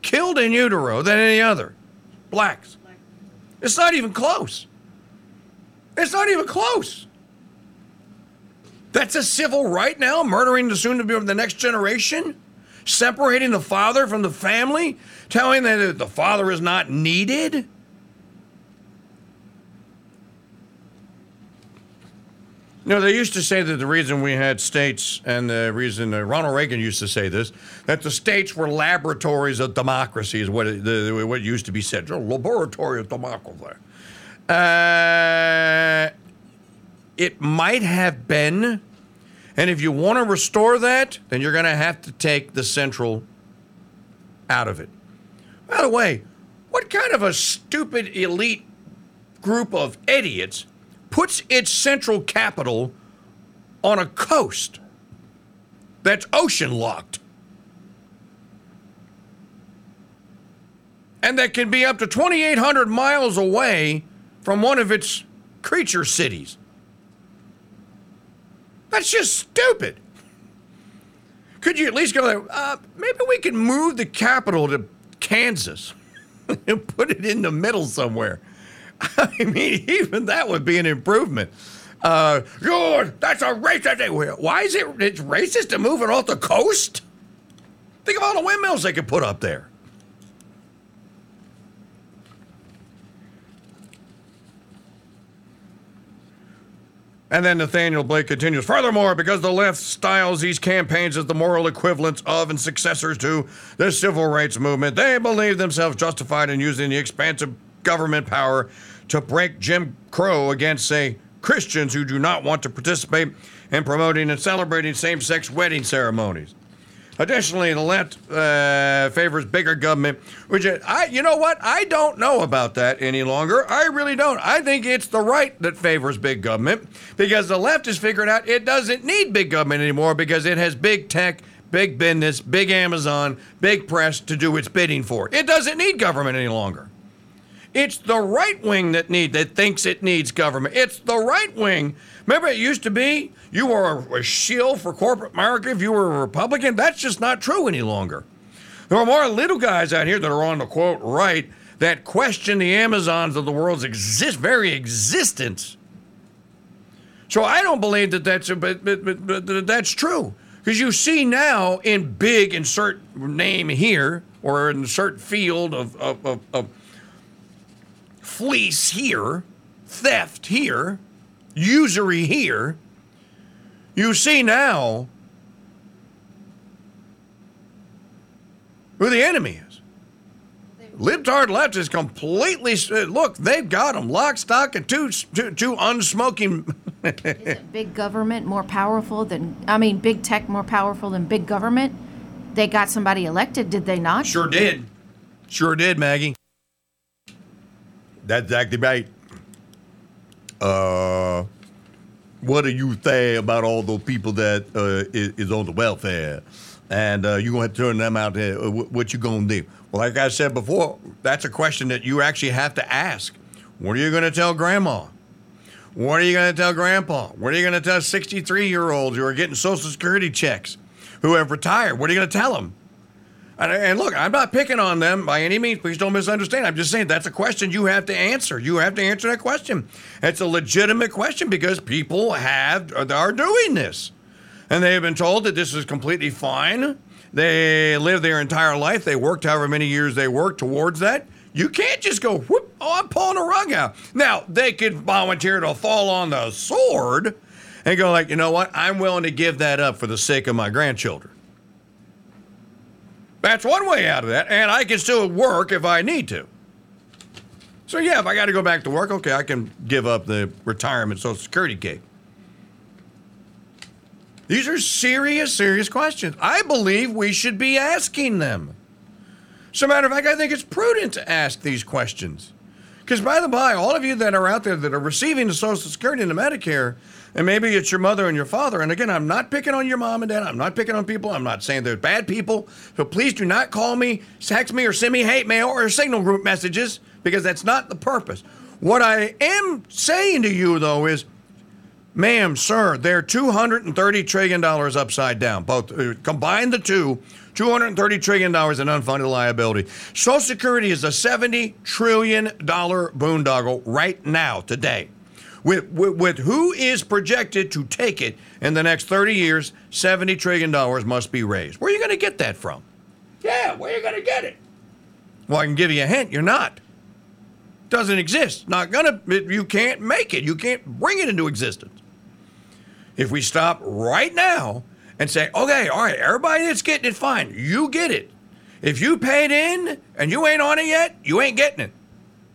killed 0.02 0.38
in 0.38 0.52
utero 0.52 1.02
than 1.02 1.18
any 1.18 1.40
other. 1.40 1.74
Blacks. 2.30 2.76
It's 3.60 3.78
not 3.78 3.94
even 3.94 4.12
close. 4.12 4.66
It's 5.96 6.12
not 6.12 6.28
even 6.28 6.46
close. 6.46 7.06
That's 8.92 9.14
a 9.16 9.22
civil 9.22 9.68
right 9.68 9.98
now, 9.98 10.22
murdering 10.22 10.68
the 10.68 10.76
soon 10.76 10.98
to 10.98 11.04
be 11.04 11.14
of 11.14 11.26
the 11.26 11.34
next 11.34 11.54
generation, 11.54 12.40
separating 12.84 13.50
the 13.50 13.60
father 13.60 14.06
from 14.06 14.22
the 14.22 14.30
family, 14.30 14.98
telling 15.28 15.62
them 15.62 15.80
that 15.80 15.98
the 15.98 16.06
father 16.06 16.50
is 16.50 16.60
not 16.60 16.90
needed. 16.90 17.66
No, 22.86 23.00
they 23.00 23.14
used 23.14 23.32
to 23.32 23.42
say 23.42 23.62
that 23.62 23.76
the 23.76 23.86
reason 23.86 24.20
we 24.20 24.32
had 24.32 24.60
states, 24.60 25.22
and 25.24 25.48
the 25.48 25.72
reason 25.72 26.12
uh, 26.12 26.20
Ronald 26.20 26.54
Reagan 26.54 26.80
used 26.80 26.98
to 26.98 27.08
say 27.08 27.30
this, 27.30 27.50
that 27.86 28.02
the 28.02 28.10
states 28.10 28.54
were 28.54 28.68
laboratories 28.68 29.58
of 29.58 29.72
democracy, 29.72 30.40
is 30.42 30.50
what 30.50 30.66
it, 30.66 30.84
the, 30.84 31.24
what 31.26 31.40
used 31.40 31.64
to 31.66 31.72
be 31.72 31.80
said. 31.80 32.10
Laboratory 32.10 33.00
of 33.00 33.08
democracy. 33.08 33.64
Uh, 34.50 36.10
it 37.16 37.40
might 37.40 37.82
have 37.82 38.28
been, 38.28 38.82
and 39.56 39.70
if 39.70 39.80
you 39.80 39.90
want 39.90 40.18
to 40.18 40.24
restore 40.24 40.78
that, 40.78 41.18
then 41.30 41.40
you're 41.40 41.52
going 41.52 41.64
to 41.64 41.70
have 41.70 42.02
to 42.02 42.12
take 42.12 42.52
the 42.52 42.62
central 42.62 43.22
out 44.50 44.68
of 44.68 44.78
it. 44.78 44.90
By 45.68 45.80
the 45.80 45.88
way, 45.88 46.22
what 46.70 46.90
kind 46.90 47.12
of 47.14 47.22
a 47.22 47.32
stupid 47.32 48.14
elite 48.14 48.66
group 49.40 49.72
of 49.72 49.96
idiots 50.06 50.66
puts 51.14 51.44
its 51.48 51.70
central 51.70 52.20
capital 52.20 52.92
on 53.84 54.00
a 54.00 54.06
coast 54.06 54.80
that's 56.02 56.26
ocean 56.32 56.72
locked. 56.72 57.20
And 61.22 61.38
that 61.38 61.54
can 61.54 61.70
be 61.70 61.84
up 61.84 61.98
to 61.98 62.08
2,800 62.08 62.88
miles 62.88 63.38
away 63.38 64.04
from 64.42 64.60
one 64.60 64.80
of 64.80 64.90
its 64.90 65.22
creature 65.62 66.04
cities. 66.04 66.58
That's 68.90 69.08
just 69.08 69.36
stupid. 69.36 70.00
Could 71.60 71.78
you 71.78 71.86
at 71.86 71.94
least 71.94 72.16
go 72.16 72.26
there? 72.26 72.44
Uh, 72.50 72.78
maybe 72.96 73.20
we 73.28 73.38
can 73.38 73.56
move 73.56 73.98
the 73.98 74.04
capital 74.04 74.66
to 74.66 74.88
Kansas 75.20 75.94
and 76.66 76.84
put 76.88 77.12
it 77.12 77.24
in 77.24 77.42
the 77.42 77.52
middle 77.52 77.84
somewhere. 77.84 78.40
I 79.16 79.44
mean, 79.44 79.84
even 79.88 80.26
that 80.26 80.48
would 80.48 80.64
be 80.64 80.78
an 80.78 80.86
improvement. 80.86 81.50
Uh, 82.02 82.42
you're, 82.60 83.04
that's 83.04 83.42
a 83.42 83.54
racist. 83.54 84.38
Why 84.40 84.62
is 84.62 84.74
it 84.74 84.86
it's 85.00 85.20
racist 85.20 85.70
to 85.70 85.78
move 85.78 86.02
it 86.02 86.10
off 86.10 86.26
the 86.26 86.36
coast? 86.36 87.02
Think 88.04 88.18
of 88.18 88.24
all 88.24 88.34
the 88.34 88.44
windmills 88.44 88.82
they 88.82 88.92
could 88.92 89.08
put 89.08 89.22
up 89.22 89.40
there. 89.40 89.68
And 97.30 97.44
then 97.44 97.58
Nathaniel 97.58 98.04
Blake 98.04 98.28
continues. 98.28 98.64
Furthermore, 98.64 99.16
because 99.16 99.40
the 99.40 99.52
left 99.52 99.78
styles 99.78 100.40
these 100.40 100.60
campaigns 100.60 101.16
as 101.16 101.26
the 101.26 101.34
moral 101.34 101.66
equivalents 101.66 102.22
of 102.26 102.48
and 102.48 102.60
successors 102.60 103.18
to 103.18 103.48
the 103.76 103.90
civil 103.90 104.26
rights 104.26 104.56
movement, 104.56 104.94
they 104.94 105.18
believe 105.18 105.58
themselves 105.58 105.96
justified 105.96 106.48
in 106.48 106.60
using 106.60 106.90
the 106.90 106.96
expansive 106.96 107.52
government 107.82 108.26
power 108.26 108.68
to 109.08 109.20
break 109.20 109.58
Jim 109.58 109.96
Crow 110.10 110.50
against, 110.50 110.86
say, 110.86 111.18
Christians 111.42 111.92
who 111.92 112.04
do 112.04 112.18
not 112.18 112.42
want 112.42 112.62
to 112.62 112.70
participate 112.70 113.28
in 113.70 113.84
promoting 113.84 114.30
and 114.30 114.40
celebrating 114.40 114.94
same 114.94 115.20
sex 115.20 115.50
wedding 115.50 115.84
ceremonies. 115.84 116.54
Additionally, 117.18 117.72
the 117.72 117.80
left 117.80 118.18
uh, 118.30 119.08
favors 119.10 119.44
bigger 119.44 119.76
government, 119.76 120.18
which 120.48 120.66
I, 120.66 121.04
you 121.06 121.22
know 121.22 121.36
what? 121.36 121.58
I 121.62 121.84
don't 121.84 122.18
know 122.18 122.40
about 122.40 122.74
that 122.74 123.00
any 123.00 123.22
longer. 123.22 123.70
I 123.70 123.84
really 123.84 124.16
don't. 124.16 124.40
I 124.40 124.62
think 124.62 124.84
it's 124.84 125.06
the 125.06 125.20
right 125.20 125.60
that 125.62 125.76
favors 125.76 126.18
big 126.18 126.42
government 126.42 126.88
because 127.16 127.46
the 127.46 127.58
left 127.58 127.86
has 127.86 127.98
figured 127.98 128.28
out 128.28 128.48
it 128.48 128.64
doesn't 128.64 129.04
need 129.04 129.32
big 129.32 129.50
government 129.50 129.82
anymore 129.82 130.14
because 130.14 130.44
it 130.44 130.58
has 130.58 130.74
big 130.74 131.08
tech, 131.08 131.42
big 131.70 131.98
business, 131.98 132.40
big 132.40 132.70
Amazon, 132.70 133.38
big 133.60 133.86
press 133.86 134.18
to 134.20 134.36
do 134.36 134.56
its 134.56 134.66
bidding 134.66 135.04
for. 135.04 135.28
It 135.30 135.46
doesn't 135.46 135.78
need 135.78 136.00
government 136.00 136.36
any 136.36 136.48
longer. 136.48 136.90
It's 137.74 137.96
the 137.98 138.20
right 138.20 138.62
wing 138.62 138.92
that 138.92 139.10
need 139.10 139.32
that 139.32 139.56
thinks 139.56 139.84
it 139.84 140.02
needs 140.02 140.30
government. 140.30 140.76
It's 140.76 141.00
the 141.00 141.18
right 141.18 141.54
wing. 141.56 141.96
Remember, 142.24 142.46
it 142.46 142.56
used 142.56 142.84
to 142.84 142.90
be 142.90 143.32
you 143.50 143.66
were 143.66 143.98
a, 143.98 144.20
a 144.20 144.22
shield 144.22 144.80
for 144.80 144.92
corporate 144.92 145.32
America 145.32 145.70
if 145.70 145.82
you 145.82 145.90
were 145.90 146.14
a 146.14 146.20
Republican. 146.20 146.76
That's 146.76 147.00
just 147.00 147.20
not 147.20 147.40
true 147.40 147.66
any 147.66 147.82
longer. 147.82 148.24
There 148.88 148.98
are 148.98 149.04
more 149.04 149.26
little 149.28 149.58
guys 149.58 149.92
out 149.92 150.06
here 150.06 150.20
that 150.20 150.30
are 150.30 150.44
on 150.44 150.58
the 150.58 150.66
quote 150.66 151.00
right 151.02 151.50
that 151.80 152.04
question 152.04 152.58
the 152.58 152.74
Amazons 152.74 153.34
of 153.34 153.44
the 153.44 153.52
world's 153.52 153.82
exist 153.82 154.38
very 154.38 154.72
existence. 154.72 155.76
So 157.28 157.42
I 157.42 157.62
don't 157.62 157.80
believe 157.80 158.12
that 158.12 158.22
that's 158.22 158.48
but, 158.50 158.84
but, 158.84 159.04
but, 159.04 159.26
but 159.26 159.66
that's 159.66 159.90
true 159.90 160.34
because 160.62 160.78
you 160.78 160.92
see 160.92 161.24
now 161.24 161.78
in 161.78 162.12
big 162.12 162.54
insert 162.54 163.00
name 163.16 163.68
here 163.68 164.22
or 164.42 164.70
insert 164.70 165.20
field 165.20 165.74
of, 165.74 165.96
of, 165.96 166.24
of, 166.24 166.40
of 166.52 166.68
fleece 168.34 168.90
here, 168.90 169.44
theft 169.86 170.46
here, 170.46 170.98
usury 171.54 172.24
here. 172.26 172.76
You 173.94 174.12
see 174.12 174.42
now 174.42 175.06
who 178.98 179.08
the 179.08 179.22
enemy 179.22 179.62
is. 179.68 179.80
Libtard 180.98 181.48
left 181.48 181.76
is 181.76 181.88
completely 181.88 182.74
uh, 182.90 183.04
look. 183.04 183.36
They've 183.36 183.68
got 183.68 183.94
them 183.94 184.08
lock, 184.08 184.38
stock, 184.38 184.76
and 184.76 184.88
two 184.88 185.10
two, 185.10 185.50
two 185.52 185.76
unsmoking. 185.78 186.72
Isn't 187.04 187.72
big 187.72 187.94
government 187.94 188.46
more 188.46 188.62
powerful 188.62 189.24
than 189.24 189.56
I 189.66 189.76
mean, 189.78 189.98
big 189.98 190.22
tech 190.22 190.48
more 190.48 190.62
powerful 190.62 191.10
than 191.10 191.24
big 191.24 191.46
government? 191.46 191.94
They 192.54 192.68
got 192.68 192.90
somebody 192.90 193.26
elected, 193.26 193.70
did 193.70 193.86
they 193.86 193.98
not? 193.98 194.24
Sure 194.24 194.46
did, 194.46 194.84
sure 195.48 195.74
did, 195.74 195.98
Maggie. 195.98 196.36
That's 198.26 198.44
exactly 198.44 198.78
right. 198.78 199.06
Uh, 200.60 201.44
what 202.40 202.62
do 202.62 202.70
you 202.70 202.96
say 203.02 203.36
about 203.36 203.64
all 203.64 203.82
those 203.82 204.02
people 204.02 204.32
that 204.32 204.64
uh, 204.74 205.10
is, 205.12 205.32
is 205.36 205.52
on 205.52 205.66
the 205.66 205.72
welfare? 205.72 206.42
And 206.90 207.24
uh, 207.24 207.36
you're 207.36 207.52
going 207.52 207.70
to 207.70 207.74
turn 207.74 207.98
them 207.98 208.16
out. 208.16 208.36
Uh, 208.36 208.70
what 208.70 209.12
you 209.12 209.18
going 209.18 209.48
to 209.48 209.62
do? 209.62 209.68
Well, 209.90 210.00
like 210.00 210.16
I 210.16 210.28
said 210.28 210.54
before, 210.54 210.98
that's 211.22 211.44
a 211.44 211.48
question 211.48 211.88
that 211.88 212.04
you 212.04 212.20
actually 212.20 212.50
have 212.50 212.74
to 212.74 212.92
ask. 212.92 213.34
What 213.78 213.96
are 213.96 214.00
you 214.00 214.10
going 214.10 214.22
to 214.22 214.30
tell 214.30 214.54
grandma? 214.54 215.06
What 215.94 216.20
are 216.20 216.24
you 216.24 216.32
going 216.32 216.54
to 216.54 216.60
tell 216.60 216.72
grandpa? 216.72 217.28
What 217.28 217.54
are 217.54 217.56
you 217.56 217.62
going 217.62 217.80
to 217.80 217.80
tell 217.80 218.00
63 218.00 218.68
year 218.68 218.90
olds 218.90 219.16
who 219.16 219.24
are 219.24 219.32
getting 219.32 219.54
Social 219.54 219.90
Security 219.90 220.30
checks, 220.30 220.76
who 221.22 221.34
have 221.34 221.50
retired? 221.50 221.98
What 221.98 222.10
are 222.10 222.12
you 222.12 222.18
going 222.18 222.28
to 222.28 222.38
tell 222.38 222.54
them? 222.54 222.74
And, 223.58 223.70
and, 223.70 223.98
look, 223.98 224.16
I'm 224.16 224.32
not 224.32 224.52
picking 224.52 224.80
on 224.80 224.98
them 224.98 225.24
by 225.24 225.42
any 225.42 225.58
means. 225.58 225.78
Please 225.80 225.98
don't 225.98 226.12
misunderstand. 226.12 226.66
I'm 226.66 226.74
just 226.74 226.90
saying 226.90 227.06
that's 227.06 227.26
a 227.26 227.30
question 227.30 227.70
you 227.70 227.84
have 227.84 228.06
to 228.06 228.16
answer. 228.16 228.58
You 228.58 228.76
have 228.76 228.94
to 228.96 229.02
answer 229.02 229.30
that 229.30 229.38
question. 229.38 229.88
It's 230.22 230.40
a 230.40 230.46
legitimate 230.46 231.12
question 231.12 231.48
because 231.48 231.78
people 231.78 232.32
have 232.32 232.92
are 232.92 233.32
doing 233.32 233.74
this, 233.74 234.10
and 234.70 234.82
they 234.82 234.94
have 234.94 235.02
been 235.02 235.14
told 235.14 235.44
that 235.44 235.54
this 235.54 235.72
is 235.72 235.84
completely 235.84 236.30
fine. 236.30 236.98
They 237.32 237.96
live 237.98 238.22
their 238.22 238.40
entire 238.40 238.76
life. 238.76 239.04
They 239.04 239.16
worked 239.16 239.44
however 239.44 239.68
many 239.68 239.86
years 239.86 240.14
they 240.14 240.28
worked 240.28 240.58
towards 240.58 241.00
that. 241.00 241.26
You 241.52 241.68
can't 241.68 242.00
just 242.00 242.20
go, 242.20 242.38
whoop, 242.38 242.74
oh, 242.80 242.98
I'm 242.98 243.08
pulling 243.08 243.36
a 243.36 243.42
rug 243.42 243.72
out. 243.72 243.94
Now, 244.12 244.42
they 244.48 244.72
could 244.72 244.94
volunteer 244.94 245.60
to 245.60 245.74
fall 245.74 246.10
on 246.10 246.30
the 246.30 246.50
sword 246.50 247.36
and 247.84 247.98
go 247.98 248.10
like, 248.10 248.28
you 248.28 248.36
know 248.36 248.50
what? 248.50 248.70
I'm 248.74 248.98
willing 248.98 249.22
to 249.22 249.30
give 249.30 249.58
that 249.58 249.78
up 249.78 249.96
for 249.96 250.08
the 250.08 250.18
sake 250.18 250.48
of 250.48 250.56
my 250.56 250.70
grandchildren. 250.70 251.33
That's 253.44 253.62
one 253.62 253.86
way 253.86 254.08
out 254.08 254.24
of 254.24 254.30
that, 254.30 254.46
and 254.48 254.70
I 254.70 254.84
can 254.84 254.98
still 254.98 255.28
work 255.28 255.70
if 255.70 255.84
I 255.84 256.00
need 256.00 256.28
to. 256.28 256.46
So 257.86 257.98
yeah, 257.98 258.18
if 258.18 258.24
I 258.24 258.34
got 258.34 258.46
to 258.46 258.54
go 258.54 258.62
back 258.62 258.84
to 258.84 258.90
work, 258.90 259.10
okay, 259.10 259.34
I 259.34 259.42
can 259.42 259.70
give 259.86 260.06
up 260.06 260.24
the 260.24 260.50
retirement 260.64 261.20
Social 261.20 261.36
Security 261.36 261.74
gig. 261.74 262.00
These 264.46 264.66
are 264.66 264.78
serious, 264.78 265.54
serious 265.54 265.90
questions. 265.90 266.36
I 266.40 266.62
believe 266.62 267.12
we 267.12 267.34
should 267.34 267.58
be 267.58 267.76
asking 267.76 268.38
them. 268.38 268.74
As 269.74 269.82
a 269.82 269.88
matter 269.88 270.06
of 270.06 270.12
fact, 270.14 270.26
I 270.26 270.36
think 270.36 270.50
it's 270.50 270.64
prudent 270.64 271.12
to 271.12 271.30
ask 271.30 271.60
these 271.60 271.84
questions. 271.84 272.54
Because, 273.04 273.20
by 273.20 273.38
the 273.38 273.48
by, 273.48 273.74
all 273.74 273.94
of 273.94 274.02
you 274.02 274.14
that 274.14 274.34
are 274.34 274.48
out 274.48 274.64
there 274.64 274.76
that 274.76 274.94
are 274.94 274.98
receiving 274.98 275.46
the 275.46 275.52
Social 275.52 275.90
Security 275.90 276.22
and 276.22 276.30
the 276.30 276.34
Medicare, 276.34 276.96
and 277.34 277.44
maybe 277.44 277.68
it's 277.68 277.92
your 277.92 277.98
mother 277.98 278.28
and 278.28 278.34
your 278.34 278.46
father, 278.46 278.80
and 278.80 278.90
again, 278.90 279.10
I'm 279.10 279.26
not 279.26 279.50
picking 279.50 279.74
on 279.74 279.86
your 279.86 279.98
mom 279.98 280.22
and 280.22 280.30
dad. 280.30 280.42
I'm 280.42 280.56
not 280.56 280.74
picking 280.74 280.94
on 280.94 281.04
people. 281.04 281.30
I'm 281.30 281.44
not 281.44 281.62
saying 281.62 281.82
they're 281.82 281.98
bad 281.98 282.26
people. 282.26 282.66
So 282.96 283.04
please 283.04 283.34
do 283.34 283.44
not 283.44 283.70
call 283.70 283.94
me, 283.94 284.22
text 284.40 284.72
me, 284.72 284.86
or 284.86 284.94
send 284.94 285.12
me 285.12 285.22
hate 285.22 285.46
mail 285.46 285.68
or 285.68 285.86
signal 285.90 286.22
group 286.22 286.44
messages 286.44 287.00
because 287.22 287.42
that's 287.42 287.62
not 287.62 287.90
the 287.90 287.94
purpose. 287.94 288.42
What 288.80 289.02
I 289.02 289.34
am 289.38 289.84
saying 289.90 290.42
to 290.42 290.52
you, 290.52 290.78
though, 290.78 291.04
is 291.04 291.26
ma'am, 292.14 292.56
sir, 292.56 292.96
they're 292.96 293.22
$230 293.22 294.26
trillion 294.26 294.64
upside 294.64 295.38
down. 295.38 295.64
Both 295.64 295.92
uh, 295.92 296.14
combine 296.22 296.70
the 296.70 296.78
two 296.78 297.22
$230 297.54 298.22
trillion 298.22 298.50
in 298.50 298.52
unfunded 298.52 299.30
liability. 299.30 299.88
Social 300.14 300.40
Security 300.40 300.90
is 300.90 301.04
a 301.04 301.08
$70 301.08 301.74
trillion 301.84 302.48
boondoggle 302.48 303.82
right 303.84 304.24
now, 304.26 304.60
today. 304.60 305.08
With, 305.62 305.90
with, 305.90 306.16
with, 306.16 306.38
who 306.38 306.72
is 306.72 307.02
projected 307.02 307.72
to 307.72 307.84
take 307.84 308.20
it 308.20 308.36
in 308.60 308.74
the 308.74 308.82
next 308.82 309.06
30 309.06 309.34
years, 309.34 309.72
$70 309.90 310.38
trillion 310.38 310.70
must 311.06 311.32
be 311.32 311.42
raised. 311.42 311.80
Where 311.80 311.90
are 311.90 311.92
you 311.92 311.98
going 311.98 312.10
to 312.10 312.16
get 312.16 312.38
that 312.38 312.56
from? 312.56 312.82
Yeah, 313.42 313.74
where 313.74 313.92
are 313.92 313.96
you 313.96 314.02
going 314.02 314.14
to 314.14 314.22
get 314.22 314.44
it? 314.44 314.56
Well, 315.48 315.60
I 315.60 315.66
can 315.66 315.74
give 315.74 315.90
you 315.90 316.02
a 316.02 316.06
hint. 316.06 316.32
You're 316.32 316.42
not. 316.42 316.80
Doesn't 317.90 318.18
exist. 318.18 318.68
Not 318.68 318.90
gonna. 318.90 319.20
You 319.26 319.64
can't 319.64 320.00
make 320.00 320.34
it. 320.34 320.42
You 320.42 320.56
can't 320.56 320.84
bring 320.84 321.18
it 321.18 321.28
into 321.28 321.46
existence. 321.46 322.00
If 323.16 323.30
we 323.30 323.40
stop 323.40 323.78
right 323.82 324.34
now 324.34 324.82
and 325.18 325.30
say, 325.30 325.50
okay, 325.54 325.88
all 325.88 326.02
right, 326.02 326.16
everybody 326.16 326.66
that's 326.66 326.82
getting 326.82 327.06
it, 327.06 327.16
fine. 327.16 327.52
You 327.56 327.88
get 327.88 328.10
it. 328.10 328.30
If 328.82 329.00
you 329.00 329.16
paid 329.16 329.50
in 329.50 330.00
and 330.16 330.30
you 330.30 330.46
ain't 330.46 330.60
on 330.60 330.78
it 330.78 330.86
yet, 330.86 331.16
you 331.24 331.40
ain't 331.40 331.56
getting 331.56 331.80
it. 331.80 331.92